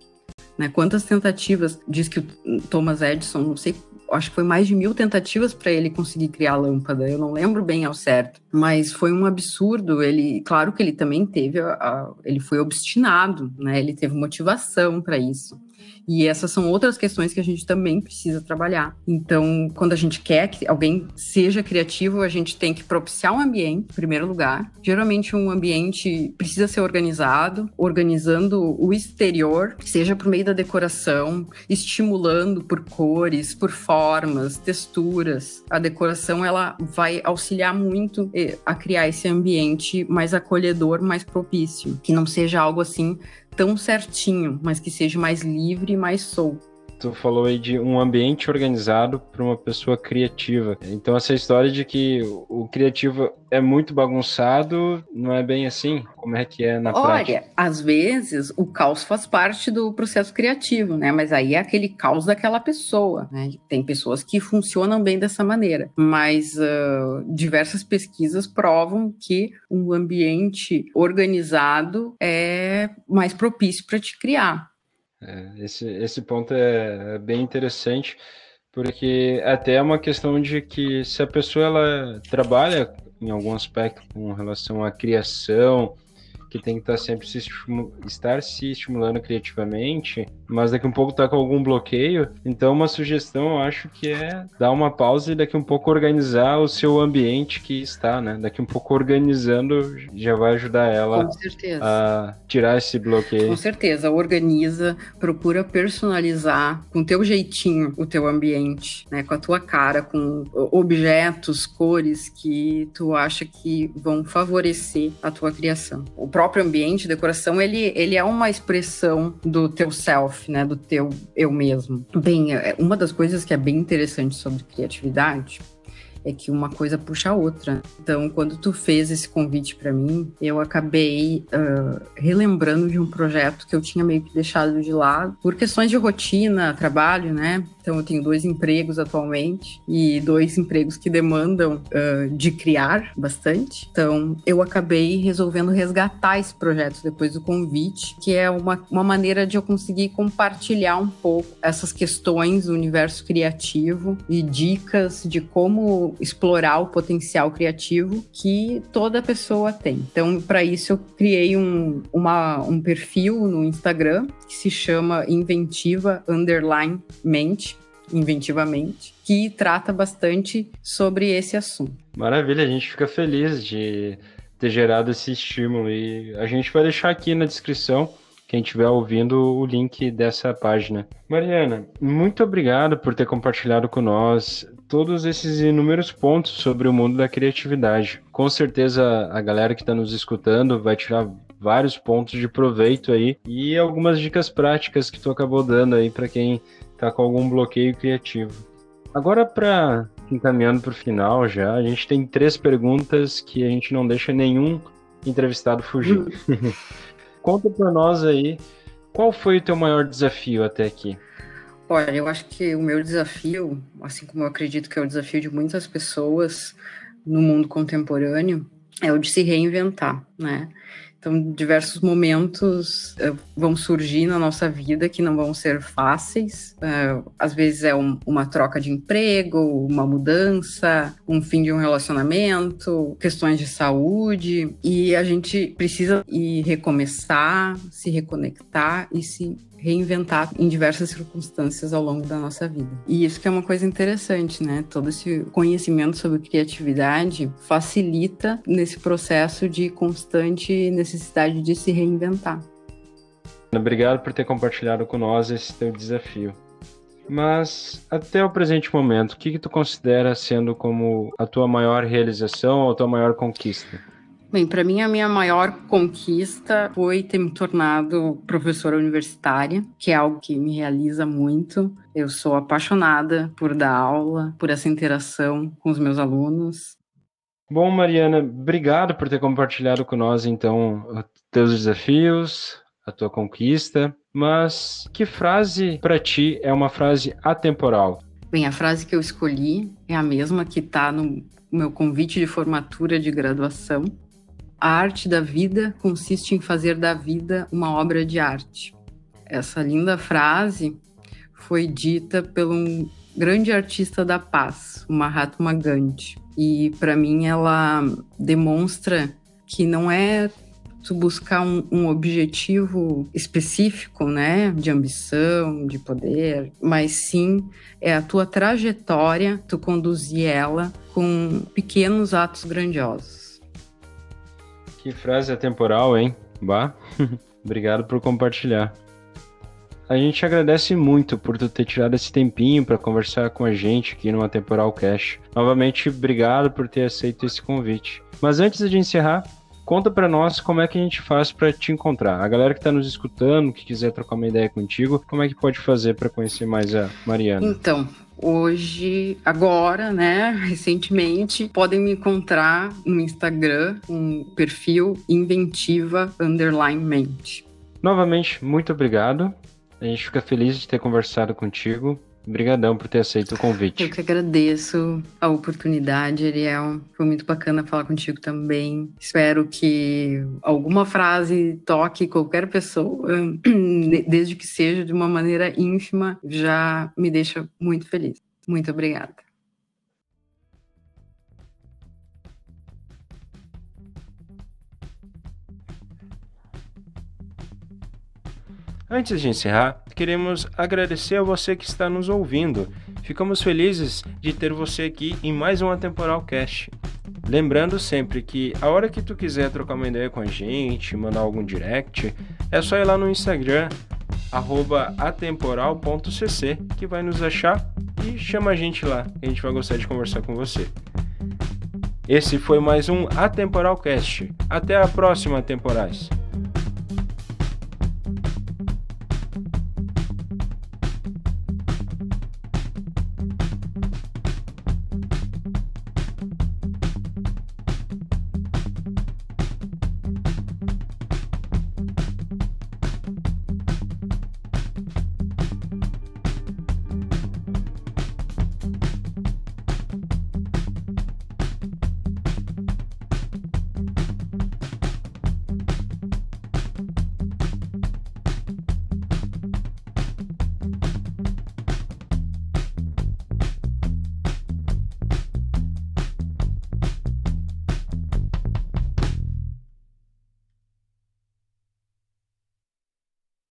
Né? 0.62 0.68
Quantas 0.68 1.02
tentativas, 1.02 1.80
diz 1.88 2.06
que 2.06 2.20
o 2.20 2.60
Thomas 2.70 3.02
Edison, 3.02 3.40
não 3.40 3.56
sei, 3.56 3.74
acho 4.12 4.28
que 4.30 4.36
foi 4.36 4.44
mais 4.44 4.68
de 4.68 4.76
mil 4.76 4.94
tentativas 4.94 5.52
para 5.52 5.72
ele 5.72 5.90
conseguir 5.90 6.28
criar 6.28 6.52
a 6.52 6.56
lâmpada, 6.56 7.08
eu 7.08 7.18
não 7.18 7.32
lembro 7.32 7.64
bem 7.64 7.84
ao 7.84 7.92
certo, 7.92 8.40
mas 8.52 8.92
foi 8.92 9.12
um 9.12 9.26
absurdo. 9.26 10.00
Ele, 10.02 10.40
claro 10.42 10.72
que 10.72 10.80
ele 10.80 10.92
também 10.92 11.26
teve, 11.26 11.58
a, 11.58 11.72
a, 11.72 12.12
ele 12.24 12.38
foi 12.38 12.60
obstinado, 12.60 13.52
né? 13.58 13.80
ele 13.80 13.92
teve 13.92 14.14
motivação 14.14 15.00
para 15.00 15.18
isso. 15.18 15.60
E 16.06 16.26
essas 16.26 16.50
são 16.50 16.68
outras 16.70 16.98
questões 16.98 17.32
que 17.32 17.40
a 17.40 17.44
gente 17.44 17.64
também 17.64 18.00
precisa 18.00 18.40
trabalhar. 18.40 18.96
Então, 19.06 19.70
quando 19.74 19.92
a 19.92 19.96
gente 19.96 20.20
quer 20.20 20.48
que 20.48 20.66
alguém 20.66 21.06
seja 21.14 21.62
criativo, 21.62 22.22
a 22.22 22.28
gente 22.28 22.56
tem 22.56 22.74
que 22.74 22.84
propiciar 22.84 23.32
um 23.32 23.40
ambiente, 23.40 23.86
em 23.90 23.94
primeiro 23.94 24.26
lugar. 24.26 24.72
Geralmente, 24.82 25.36
um 25.36 25.50
ambiente 25.50 26.34
precisa 26.36 26.66
ser 26.66 26.80
organizado, 26.80 27.70
organizando 27.76 28.76
o 28.78 28.92
exterior, 28.92 29.76
seja 29.84 30.16
por 30.16 30.28
meio 30.28 30.44
da 30.44 30.52
decoração, 30.52 31.46
estimulando 31.68 32.64
por 32.64 32.84
cores, 32.84 33.54
por 33.54 33.70
formas, 33.70 34.58
texturas. 34.58 35.64
A 35.70 35.78
decoração 35.78 36.44
ela 36.44 36.76
vai 36.80 37.20
auxiliar 37.24 37.74
muito 37.74 38.30
eh, 38.34 38.58
a 38.66 38.74
criar 38.74 39.08
esse 39.08 39.28
ambiente 39.28 40.04
mais 40.04 40.34
acolhedor, 40.34 41.02
mais 41.02 41.24
propício, 41.24 41.98
que 42.02 42.12
não 42.12 42.26
seja 42.26 42.60
algo 42.60 42.80
assim 42.80 43.18
tão 43.56 43.76
certinho, 43.76 44.58
mas 44.62 44.80
que 44.80 44.90
seja 44.90 45.18
mais 45.18 45.42
livre 45.42 45.92
e 45.92 45.96
mais 45.96 46.22
solto. 46.22 46.71
Tu 47.02 47.12
falou 47.14 47.46
aí 47.46 47.58
de 47.58 47.80
um 47.80 47.98
ambiente 47.98 48.48
organizado 48.48 49.18
para 49.18 49.42
uma 49.42 49.56
pessoa 49.56 49.96
criativa. 49.96 50.78
Então, 50.84 51.16
essa 51.16 51.34
história 51.34 51.68
de 51.68 51.84
que 51.84 52.20
o 52.48 52.68
criativo 52.68 53.28
é 53.50 53.60
muito 53.60 53.92
bagunçado, 53.92 55.04
não 55.12 55.32
é 55.34 55.42
bem 55.42 55.66
assim? 55.66 56.04
Como 56.14 56.36
é 56.36 56.44
que 56.44 56.64
é 56.64 56.78
na 56.78 56.92
Olha, 56.92 57.02
prática? 57.02 57.32
Olha, 57.32 57.44
às 57.56 57.80
vezes 57.80 58.52
o 58.56 58.64
caos 58.64 59.02
faz 59.02 59.26
parte 59.26 59.68
do 59.68 59.92
processo 59.92 60.32
criativo, 60.32 60.96
né? 60.96 61.10
Mas 61.10 61.32
aí 61.32 61.54
é 61.54 61.58
aquele 61.58 61.88
caos 61.88 62.24
daquela 62.24 62.60
pessoa, 62.60 63.28
né? 63.32 63.50
Tem 63.68 63.82
pessoas 63.82 64.22
que 64.22 64.38
funcionam 64.38 65.02
bem 65.02 65.18
dessa 65.18 65.42
maneira, 65.42 65.90
mas 65.96 66.56
uh, 66.56 67.24
diversas 67.34 67.82
pesquisas 67.82 68.46
provam 68.46 69.12
que 69.20 69.50
um 69.68 69.92
ambiente 69.92 70.84
organizado 70.94 72.14
é 72.20 72.90
mais 73.08 73.34
propício 73.34 73.84
para 73.86 73.98
te 73.98 74.16
criar. 74.20 74.71
É, 75.22 75.64
esse, 75.64 75.86
esse 75.86 76.22
ponto 76.22 76.52
é, 76.52 77.14
é 77.14 77.18
bem 77.18 77.40
interessante, 77.40 78.16
porque 78.72 79.40
até 79.44 79.74
é 79.74 79.82
uma 79.82 79.98
questão 79.98 80.40
de 80.40 80.60
que 80.60 81.04
se 81.04 81.22
a 81.22 81.26
pessoa 81.26 81.66
ela 81.66 82.20
trabalha 82.30 82.92
em 83.20 83.30
algum 83.30 83.54
aspecto 83.54 84.02
com 84.12 84.32
relação 84.32 84.84
à 84.84 84.90
criação, 84.90 85.96
que 86.50 86.60
tem 86.60 86.74
que 86.74 86.80
estar 86.80 86.98
sempre 86.98 87.26
se 87.26 87.38
estar 88.06 88.42
se 88.42 88.72
estimulando 88.72 89.20
criativamente, 89.20 90.26
mas 90.52 90.70
daqui 90.70 90.86
um 90.86 90.92
pouco 90.92 91.12
tá 91.12 91.28
com 91.28 91.36
algum 91.36 91.62
bloqueio. 91.62 92.28
Então, 92.44 92.72
uma 92.72 92.88
sugestão 92.88 93.52
eu 93.52 93.58
acho 93.58 93.88
que 93.88 94.10
é 94.10 94.44
dar 94.58 94.70
uma 94.70 94.90
pausa 94.90 95.32
e 95.32 95.34
daqui 95.34 95.56
um 95.56 95.62
pouco 95.62 95.90
organizar 95.90 96.58
o 96.58 96.68
seu 96.68 97.00
ambiente 97.00 97.60
que 97.60 97.80
está, 97.82 98.20
né? 98.20 98.38
Daqui 98.40 98.60
um 98.60 98.66
pouco 98.66 98.94
organizando 98.94 99.96
já 100.14 100.34
vai 100.34 100.54
ajudar 100.54 100.92
ela 100.92 101.28
a 101.80 102.34
tirar 102.46 102.76
esse 102.76 102.98
bloqueio. 102.98 103.48
Com 103.48 103.56
certeza, 103.56 104.10
organiza, 104.10 104.96
procura 105.18 105.64
personalizar 105.64 106.82
com 106.90 107.04
teu 107.04 107.24
jeitinho 107.24 107.94
o 107.96 108.06
teu 108.06 108.26
ambiente, 108.26 109.06
né? 109.10 109.22
Com 109.22 109.34
a 109.34 109.38
tua 109.38 109.60
cara, 109.60 110.02
com 110.02 110.44
objetos, 110.70 111.66
cores 111.66 112.28
que 112.28 112.88
tu 112.94 113.14
acha 113.14 113.44
que 113.44 113.90
vão 113.96 114.24
favorecer 114.24 115.12
a 115.22 115.30
tua 115.30 115.50
criação. 115.52 116.04
O 116.16 116.28
próprio 116.28 116.64
ambiente, 116.64 117.08
decoração, 117.08 117.60
ele, 117.60 117.92
ele 117.94 118.16
é 118.16 118.24
uma 118.24 118.50
expressão 118.50 119.34
do 119.44 119.68
teu 119.68 119.90
self, 119.90 120.41
né? 120.50 120.64
Do 120.64 120.76
teu 120.76 121.10
eu 121.34 121.50
mesmo. 121.50 122.04
Bem, 122.16 122.54
é, 122.54 122.74
uma 122.78 122.96
das 122.96 123.12
coisas 123.12 123.44
que 123.44 123.54
é 123.54 123.56
bem 123.56 123.76
interessante 123.76 124.34
sobre 124.34 124.64
criatividade 124.64 125.60
é 126.24 126.32
que 126.32 126.50
uma 126.50 126.70
coisa 126.70 126.96
puxa 126.96 127.30
a 127.30 127.34
outra. 127.34 127.82
Então, 128.00 128.28
quando 128.28 128.56
tu 128.56 128.72
fez 128.72 129.10
esse 129.10 129.28
convite 129.28 129.74
para 129.74 129.92
mim, 129.92 130.32
eu 130.40 130.60
acabei 130.60 131.44
uh, 131.52 132.00
relembrando 132.14 132.88
de 132.88 132.98
um 132.98 133.06
projeto 133.06 133.66
que 133.66 133.74
eu 133.74 133.80
tinha 133.80 134.04
meio 134.04 134.22
que 134.22 134.32
deixado 134.32 134.80
de 134.80 134.92
lado 134.92 135.36
por 135.42 135.54
questões 135.54 135.90
de 135.90 135.96
rotina, 135.96 136.74
trabalho, 136.74 137.34
né? 137.34 137.64
Então, 137.82 137.96
eu 137.96 138.02
tenho 138.04 138.22
dois 138.22 138.44
empregos 138.44 138.98
atualmente 138.98 139.82
e 139.88 140.20
dois 140.20 140.56
empregos 140.56 140.96
que 140.96 141.10
demandam 141.10 141.74
uh, 141.74 142.30
de 142.30 142.52
criar 142.52 143.12
bastante. 143.16 143.88
Então, 143.90 144.36
eu 144.46 144.62
acabei 144.62 145.16
resolvendo 145.16 145.70
resgatar 145.70 146.38
esse 146.38 146.54
projeto 146.54 147.02
depois 147.02 147.32
do 147.32 147.40
convite, 147.40 148.16
que 148.22 148.34
é 148.34 148.48
uma, 148.48 148.80
uma 148.88 149.02
maneira 149.02 149.44
de 149.44 149.56
eu 149.56 149.62
conseguir 149.62 150.10
compartilhar 150.10 150.96
um 150.96 151.08
pouco 151.08 151.48
essas 151.60 151.92
questões 151.92 152.66
do 152.66 152.72
universo 152.72 153.24
criativo 153.24 154.16
e 154.28 154.42
dicas 154.42 155.24
de 155.26 155.40
como 155.40 156.14
explorar 156.20 156.78
o 156.78 156.86
potencial 156.86 157.50
criativo 157.50 158.24
que 158.32 158.80
toda 158.92 159.20
pessoa 159.20 159.72
tem. 159.72 160.06
Então, 160.12 160.40
para 160.40 160.62
isso, 160.62 160.92
eu 160.92 160.98
criei 161.16 161.56
um, 161.56 162.02
uma, 162.12 162.62
um 162.62 162.80
perfil 162.80 163.48
no 163.48 163.64
Instagram 163.64 164.28
que 164.46 164.54
se 164.54 164.70
chama 164.70 165.24
Inventiva 165.26 166.22
Underline 166.28 167.00
Mente 167.24 167.71
inventivamente, 168.12 169.14
que 169.24 169.50
trata 169.50 169.92
bastante 169.92 170.70
sobre 170.82 171.30
esse 171.30 171.56
assunto. 171.56 171.92
Maravilha, 172.16 172.64
a 172.64 172.66
gente 172.66 172.90
fica 172.90 173.06
feliz 173.06 173.64
de 173.64 174.18
ter 174.58 174.70
gerado 174.70 175.10
esse 175.10 175.32
estímulo 175.32 175.90
e 175.90 176.34
a 176.36 176.46
gente 176.46 176.72
vai 176.72 176.82
deixar 176.82 177.10
aqui 177.10 177.34
na 177.34 177.44
descrição 177.44 178.12
quem 178.46 178.60
estiver 178.60 178.86
ouvindo 178.86 179.56
o 179.56 179.64
link 179.64 180.10
dessa 180.10 180.52
página. 180.52 181.08
Mariana, 181.26 181.86
muito 181.98 182.44
obrigado 182.44 182.98
por 182.98 183.14
ter 183.14 183.24
compartilhado 183.24 183.88
com 183.88 184.02
nós 184.02 184.66
todos 184.86 185.24
esses 185.24 185.60
inúmeros 185.60 186.12
pontos 186.12 186.52
sobre 186.52 186.86
o 186.86 186.92
mundo 186.92 187.16
da 187.16 187.26
criatividade. 187.26 188.20
Com 188.30 188.50
certeza 188.50 189.26
a 189.32 189.40
galera 189.40 189.74
que 189.74 189.80
está 189.80 189.94
nos 189.94 190.12
escutando 190.12 190.78
vai 190.78 190.94
tirar 190.94 191.30
vários 191.58 191.96
pontos 191.96 192.38
de 192.38 192.46
proveito 192.46 193.10
aí 193.10 193.38
e 193.48 193.78
algumas 193.78 194.20
dicas 194.20 194.50
práticas 194.50 195.08
que 195.08 195.18
tu 195.18 195.30
acabou 195.30 195.62
dando 195.62 195.96
aí 195.96 196.10
para 196.10 196.28
quem 196.28 196.60
tá 197.02 197.10
com 197.10 197.22
algum 197.22 197.50
bloqueio 197.50 197.96
criativo. 197.96 198.52
Agora, 199.12 199.44
para 199.44 200.08
encaminhando 200.30 200.80
para 200.80 200.92
o 200.92 200.94
final 200.94 201.48
já, 201.48 201.74
a 201.74 201.82
gente 201.82 202.06
tem 202.06 202.24
três 202.24 202.56
perguntas 202.56 203.40
que 203.40 203.64
a 203.64 203.68
gente 203.68 203.92
não 203.92 204.06
deixa 204.06 204.32
nenhum 204.32 204.80
entrevistado 205.26 205.82
fugir. 205.82 206.20
Hum. 206.48 206.72
Conta 207.42 207.68
para 207.68 207.90
nós 207.90 208.22
aí, 208.22 208.56
qual 209.12 209.32
foi 209.32 209.58
o 209.58 209.60
teu 209.60 209.74
maior 209.74 210.04
desafio 210.04 210.62
até 210.62 210.84
aqui? 210.84 211.18
Olha, 211.88 212.12
eu 212.12 212.28
acho 212.28 212.44
que 212.44 212.74
o 212.76 212.80
meu 212.80 213.02
desafio, 213.02 213.82
assim 214.00 214.24
como 214.24 214.44
eu 214.44 214.46
acredito 214.46 214.88
que 214.88 214.96
é 214.96 215.02
o 215.02 215.06
desafio 215.06 215.40
de 215.40 215.52
muitas 215.52 215.88
pessoas 215.88 216.72
no 217.26 217.42
mundo 217.42 217.66
contemporâneo, 217.66 218.64
é 219.02 219.12
o 219.12 219.18
de 219.18 219.28
se 219.28 219.42
reinventar, 219.42 220.24
né? 220.38 220.68
Então, 221.22 221.52
diversos 221.52 222.00
momentos 222.00 223.12
uh, 223.12 223.38
vão 223.56 223.76
surgir 223.76 224.26
na 224.26 224.40
nossa 224.40 224.68
vida 224.68 225.08
que 225.08 225.22
não 225.22 225.36
vão 225.36 225.54
ser 225.54 225.80
fáceis. 225.80 226.74
Uh, 226.78 227.30
às 227.38 227.54
vezes 227.54 227.84
é 227.84 227.94
um, 227.94 228.18
uma 228.26 228.44
troca 228.44 228.80
de 228.80 228.90
emprego, 228.90 229.86
uma 229.86 230.04
mudança, 230.04 231.14
um 231.28 231.40
fim 231.40 231.62
de 231.62 231.72
um 231.72 231.78
relacionamento, 231.78 233.16
questões 233.20 233.56
de 233.56 233.68
saúde. 233.68 234.74
E 234.82 235.14
a 235.14 235.22
gente 235.22 235.68
precisa 235.78 236.24
ir 236.26 236.62
recomeçar, 236.62 237.78
se 237.92 238.10
reconectar 238.10 239.06
e 239.14 239.22
se 239.22 239.56
reinventar 239.82 240.50
em 240.56 240.68
diversas 240.68 241.10
circunstâncias 241.10 241.92
ao 241.92 242.02
longo 242.02 242.24
da 242.24 242.38
nossa 242.38 242.68
vida. 242.68 242.90
E 243.06 243.24
isso 243.24 243.40
que 243.40 243.48
é 243.48 243.50
uma 243.50 243.62
coisa 243.62 243.84
interessante, 243.84 244.64
né? 244.64 244.84
Todo 244.88 245.08
esse 245.08 245.44
conhecimento 245.50 246.16
sobre 246.16 246.38
criatividade 246.38 247.52
facilita 247.66 248.60
nesse 248.64 249.00
processo 249.00 249.68
de 249.68 249.90
constante 249.90 250.90
necessidade 250.90 251.60
de 251.60 251.74
se 251.74 251.90
reinventar. 251.90 252.60
Obrigado 253.74 254.20
por 254.20 254.32
ter 254.32 254.44
compartilhado 254.44 255.04
com 255.04 255.18
nós 255.18 255.50
esse 255.50 255.72
teu 255.72 255.90
desafio. 255.90 256.52
Mas 257.28 258.06
até 258.10 258.44
o 258.44 258.50
presente 258.50 258.94
momento, 258.94 259.32
o 259.32 259.36
que, 259.36 259.52
que 259.52 259.58
tu 259.58 259.70
considera 259.70 260.34
sendo 260.34 260.74
como 260.74 261.32
a 261.38 261.46
tua 261.46 261.66
maior 261.66 262.04
realização 262.04 262.80
ou 262.80 262.92
a 262.92 262.94
tua 262.94 263.08
maior 263.08 263.34
conquista? 263.34 263.98
Bem, 264.52 264.66
para 264.66 264.84
mim 264.84 265.00
a 265.00 265.08
minha 265.08 265.30
maior 265.30 265.72
conquista 265.88 266.92
foi 266.94 267.22
ter 267.22 267.38
me 267.38 267.50
tornado 267.50 268.38
professora 268.46 268.98
universitária, 268.98 269.82
que 269.98 270.10
é 270.10 270.14
algo 270.14 270.40
que 270.40 270.58
me 270.58 270.76
realiza 270.76 271.24
muito. 271.24 271.96
Eu 272.14 272.28
sou 272.28 272.54
apaixonada 272.54 273.50
por 273.56 273.74
dar 273.74 273.96
aula, 273.96 274.54
por 274.58 274.68
essa 274.68 274.90
interação 274.90 275.72
com 275.80 275.90
os 275.90 275.98
meus 275.98 276.18
alunos. 276.18 276.98
Bom, 277.70 277.90
Mariana, 277.90 278.40
obrigado 278.40 279.14
por 279.14 279.26
ter 279.26 279.40
compartilhado 279.40 280.04
com 280.04 280.16
nós 280.16 280.44
então 280.44 281.06
os 281.08 281.24
teus 281.50 281.70
desafios, 281.70 282.78
a 283.06 283.10
tua 283.10 283.30
conquista. 283.30 284.14
Mas 284.34 285.08
que 285.14 285.24
frase 285.24 285.98
para 286.02 286.18
ti 286.18 286.60
é 286.62 286.70
uma 286.70 286.90
frase 286.90 287.34
atemporal? 287.42 288.22
Bem, 288.50 288.66
a 288.66 288.72
frase 288.72 289.06
que 289.06 289.16
eu 289.16 289.20
escolhi 289.20 289.90
é 290.06 290.14
a 290.14 290.22
mesma 290.22 290.66
que 290.66 290.80
está 290.80 291.10
no 291.10 291.42
meu 291.72 291.90
convite 291.90 292.38
de 292.38 292.46
formatura 292.46 293.18
de 293.18 293.30
graduação, 293.30 294.04
a 294.82 294.88
arte 294.88 295.28
da 295.28 295.40
vida 295.40 295.94
consiste 296.00 296.56
em 296.56 296.60
fazer 296.60 296.96
da 296.96 297.14
vida 297.14 297.68
uma 297.70 297.92
obra 297.92 298.26
de 298.26 298.40
arte. 298.40 298.92
Essa 299.46 299.80
linda 299.80 300.18
frase 300.18 300.96
foi 301.54 301.86
dita 301.86 302.42
por 302.42 302.66
um 302.66 303.08
grande 303.36 303.70
artista 303.70 304.24
da 304.24 304.40
paz, 304.40 305.06
o 305.08 305.12
Mahatma 305.12 305.72
Gandhi. 305.72 306.36
E 306.58 306.90
para 306.98 307.14
mim 307.14 307.46
ela 307.46 308.02
demonstra 308.36 309.32
que 309.68 309.86
não 309.86 310.10
é 310.10 310.50
tu 311.04 311.14
buscar 311.14 311.64
um, 311.64 311.86
um, 311.88 312.08
objetivo 312.08 313.28
específico, 313.32 314.24
né, 314.24 314.72
de 314.72 314.90
ambição, 314.90 315.86
de 315.86 315.98
poder, 316.00 316.72
mas 316.82 317.12
sim 317.12 317.64
é 318.00 318.16
a 318.16 318.22
tua 318.22 318.44
trajetória, 318.44 319.62
tu 319.68 319.78
conduzir 319.78 320.46
ela 320.46 320.92
com 321.14 321.62
pequenos 321.72 322.34
atos 322.34 322.64
grandiosos. 322.64 323.41
Que 325.02 325.10
frase 325.10 325.52
atemporal, 325.52 326.16
hein? 326.16 326.34
Bah, 326.60 326.94
obrigado 327.64 328.04
por 328.04 328.20
compartilhar. 328.20 328.92
A 330.08 330.16
gente 330.16 330.44
agradece 330.44 330.94
muito 330.94 331.38
por 331.38 331.56
tu 331.56 331.68
ter 331.68 331.84
tirado 331.84 332.14
esse 332.14 332.30
tempinho 332.30 332.84
para 332.84 332.98
conversar 332.98 333.50
com 333.50 333.64
a 333.64 333.72
gente 333.72 334.12
aqui 334.12 334.30
no 334.30 334.44
Atemporal 334.44 334.92
Cash. 334.92 335.38
Novamente, 335.54 336.08
obrigado 336.08 336.70
por 336.70 336.88
ter 336.88 337.04
aceito 337.04 337.46
esse 337.46 337.62
convite. 337.62 338.22
Mas 338.40 338.60
antes 338.60 338.90
de 338.90 338.98
encerrar, 338.98 339.42
conta 339.84 340.10
para 340.10 340.28
nós 340.28 340.60
como 340.60 340.80
é 340.80 340.86
que 340.86 340.98
a 340.98 341.02
gente 341.02 341.20
faz 341.22 341.50
para 341.50 341.72
te 341.72 341.92
encontrar. 341.92 342.40
A 342.40 342.46
galera 342.46 342.74
que 342.74 342.80
está 342.80 342.92
nos 342.92 343.08
escutando, 343.08 343.72
que 343.72 343.86
quiser 343.86 344.12
trocar 344.12 344.36
uma 344.36 344.46
ideia 344.46 344.68
contigo, 344.68 345.24
como 345.28 345.42
é 345.42 345.48
que 345.48 345.54
pode 345.54 345.78
fazer 345.78 346.14
para 346.14 346.28
conhecer 346.28 346.66
mais 346.66 346.94
a 346.94 347.08
Mariana? 347.26 347.66
Então, 347.66 348.06
hoje, 348.42 349.38
agora, 349.44 350.12
né, 350.12 350.50
recentemente, 350.68 351.68
podem 351.68 352.00
me 352.00 352.12
encontrar 352.12 352.92
no 353.06 353.20
Instagram, 353.20 353.98
um 354.08 354.44
perfil 354.56 355.16
inventiva 355.28 356.34
underline 356.40 357.02
mente. 357.02 357.64
Novamente, 358.02 358.64
muito 358.64 358.92
obrigado. 358.92 359.54
A 360.00 360.04
gente 360.04 360.24
fica 360.24 360.40
feliz 360.40 360.78
de 360.78 360.88
ter 360.88 360.98
conversado 360.98 361.54
contigo. 361.54 362.18
Obrigadão 362.46 362.96
por 362.96 363.08
ter 363.08 363.20
aceito 363.20 363.54
o 363.54 363.58
convite. 363.58 364.02
Eu 364.02 364.10
que 364.10 364.20
agradeço 364.20 365.22
a 365.40 365.48
oportunidade, 365.48 366.46
Ariel. 366.46 367.00
Foi 367.14 367.24
muito 367.24 367.44
bacana 367.44 367.84
falar 367.84 368.04
contigo 368.04 368.40
também. 368.40 369.12
Espero 369.18 369.66
que 369.66 370.44
alguma 370.60 371.06
frase 371.06 371.80
toque 371.86 372.26
qualquer 372.26 372.68
pessoa, 372.68 373.28
desde 374.28 374.56
que 374.56 374.66
seja 374.66 375.04
de 375.04 375.12
uma 375.12 375.28
maneira 375.28 375.72
ínfima, 375.80 376.38
já 376.44 377.12
me 377.16 377.30
deixa 377.30 377.68
muito 377.78 378.08
feliz. 378.08 378.40
Muito 378.66 378.90
obrigada. 378.90 379.34
Antes 389.14 389.42
de 389.42 389.48
encerrar, 389.50 390.02
queremos 390.16 390.66
agradecer 390.74 391.36
a 391.36 391.42
você 391.42 391.76
que 391.76 391.84
está 391.84 392.08
nos 392.08 392.30
ouvindo. 392.30 392.88
Ficamos 393.22 393.60
felizes 393.60 394.24
de 394.40 394.54
ter 394.54 394.72
você 394.72 395.02
aqui 395.02 395.36
em 395.42 395.52
mais 395.52 395.82
um 395.82 395.94
Temporal 395.98 396.40
Cast. 396.40 396.90
Lembrando 397.46 397.98
sempre 397.98 398.40
que 398.40 398.72
a 398.80 398.88
hora 398.88 399.10
que 399.10 399.20
tu 399.20 399.36
quiser 399.36 399.70
trocar 399.70 399.96
uma 399.96 400.08
ideia 400.08 400.30
com 400.30 400.40
a 400.40 400.46
gente, 400.46 401.14
mandar 401.14 401.40
algum 401.40 401.62
direct, 401.62 402.34
é 402.70 402.80
só 402.80 402.96
ir 402.96 403.04
lá 403.04 403.18
no 403.18 403.30
Instagram 403.30 403.90
atemporal.cc 405.18 406.78
que 406.96 407.06
vai 407.06 407.22
nos 407.22 407.42
achar 407.42 407.86
e 408.24 408.38
chama 408.38 408.70
a 408.70 408.74
gente 408.74 409.04
lá, 409.04 409.26
a 409.42 409.46
gente 409.46 409.60
vai 409.60 409.72
gostar 409.72 409.98
de 409.98 410.08
conversar 410.08 410.40
com 410.40 410.54
você. 410.54 410.88
Esse 412.26 412.56
foi 412.56 412.80
mais 412.80 413.10
um 413.10 413.26
Atemporal 413.36 413.98
Cast. 413.98 414.50
Até 414.70 414.96
a 414.96 415.06
próxima, 415.06 415.60
temporais. 415.60 416.30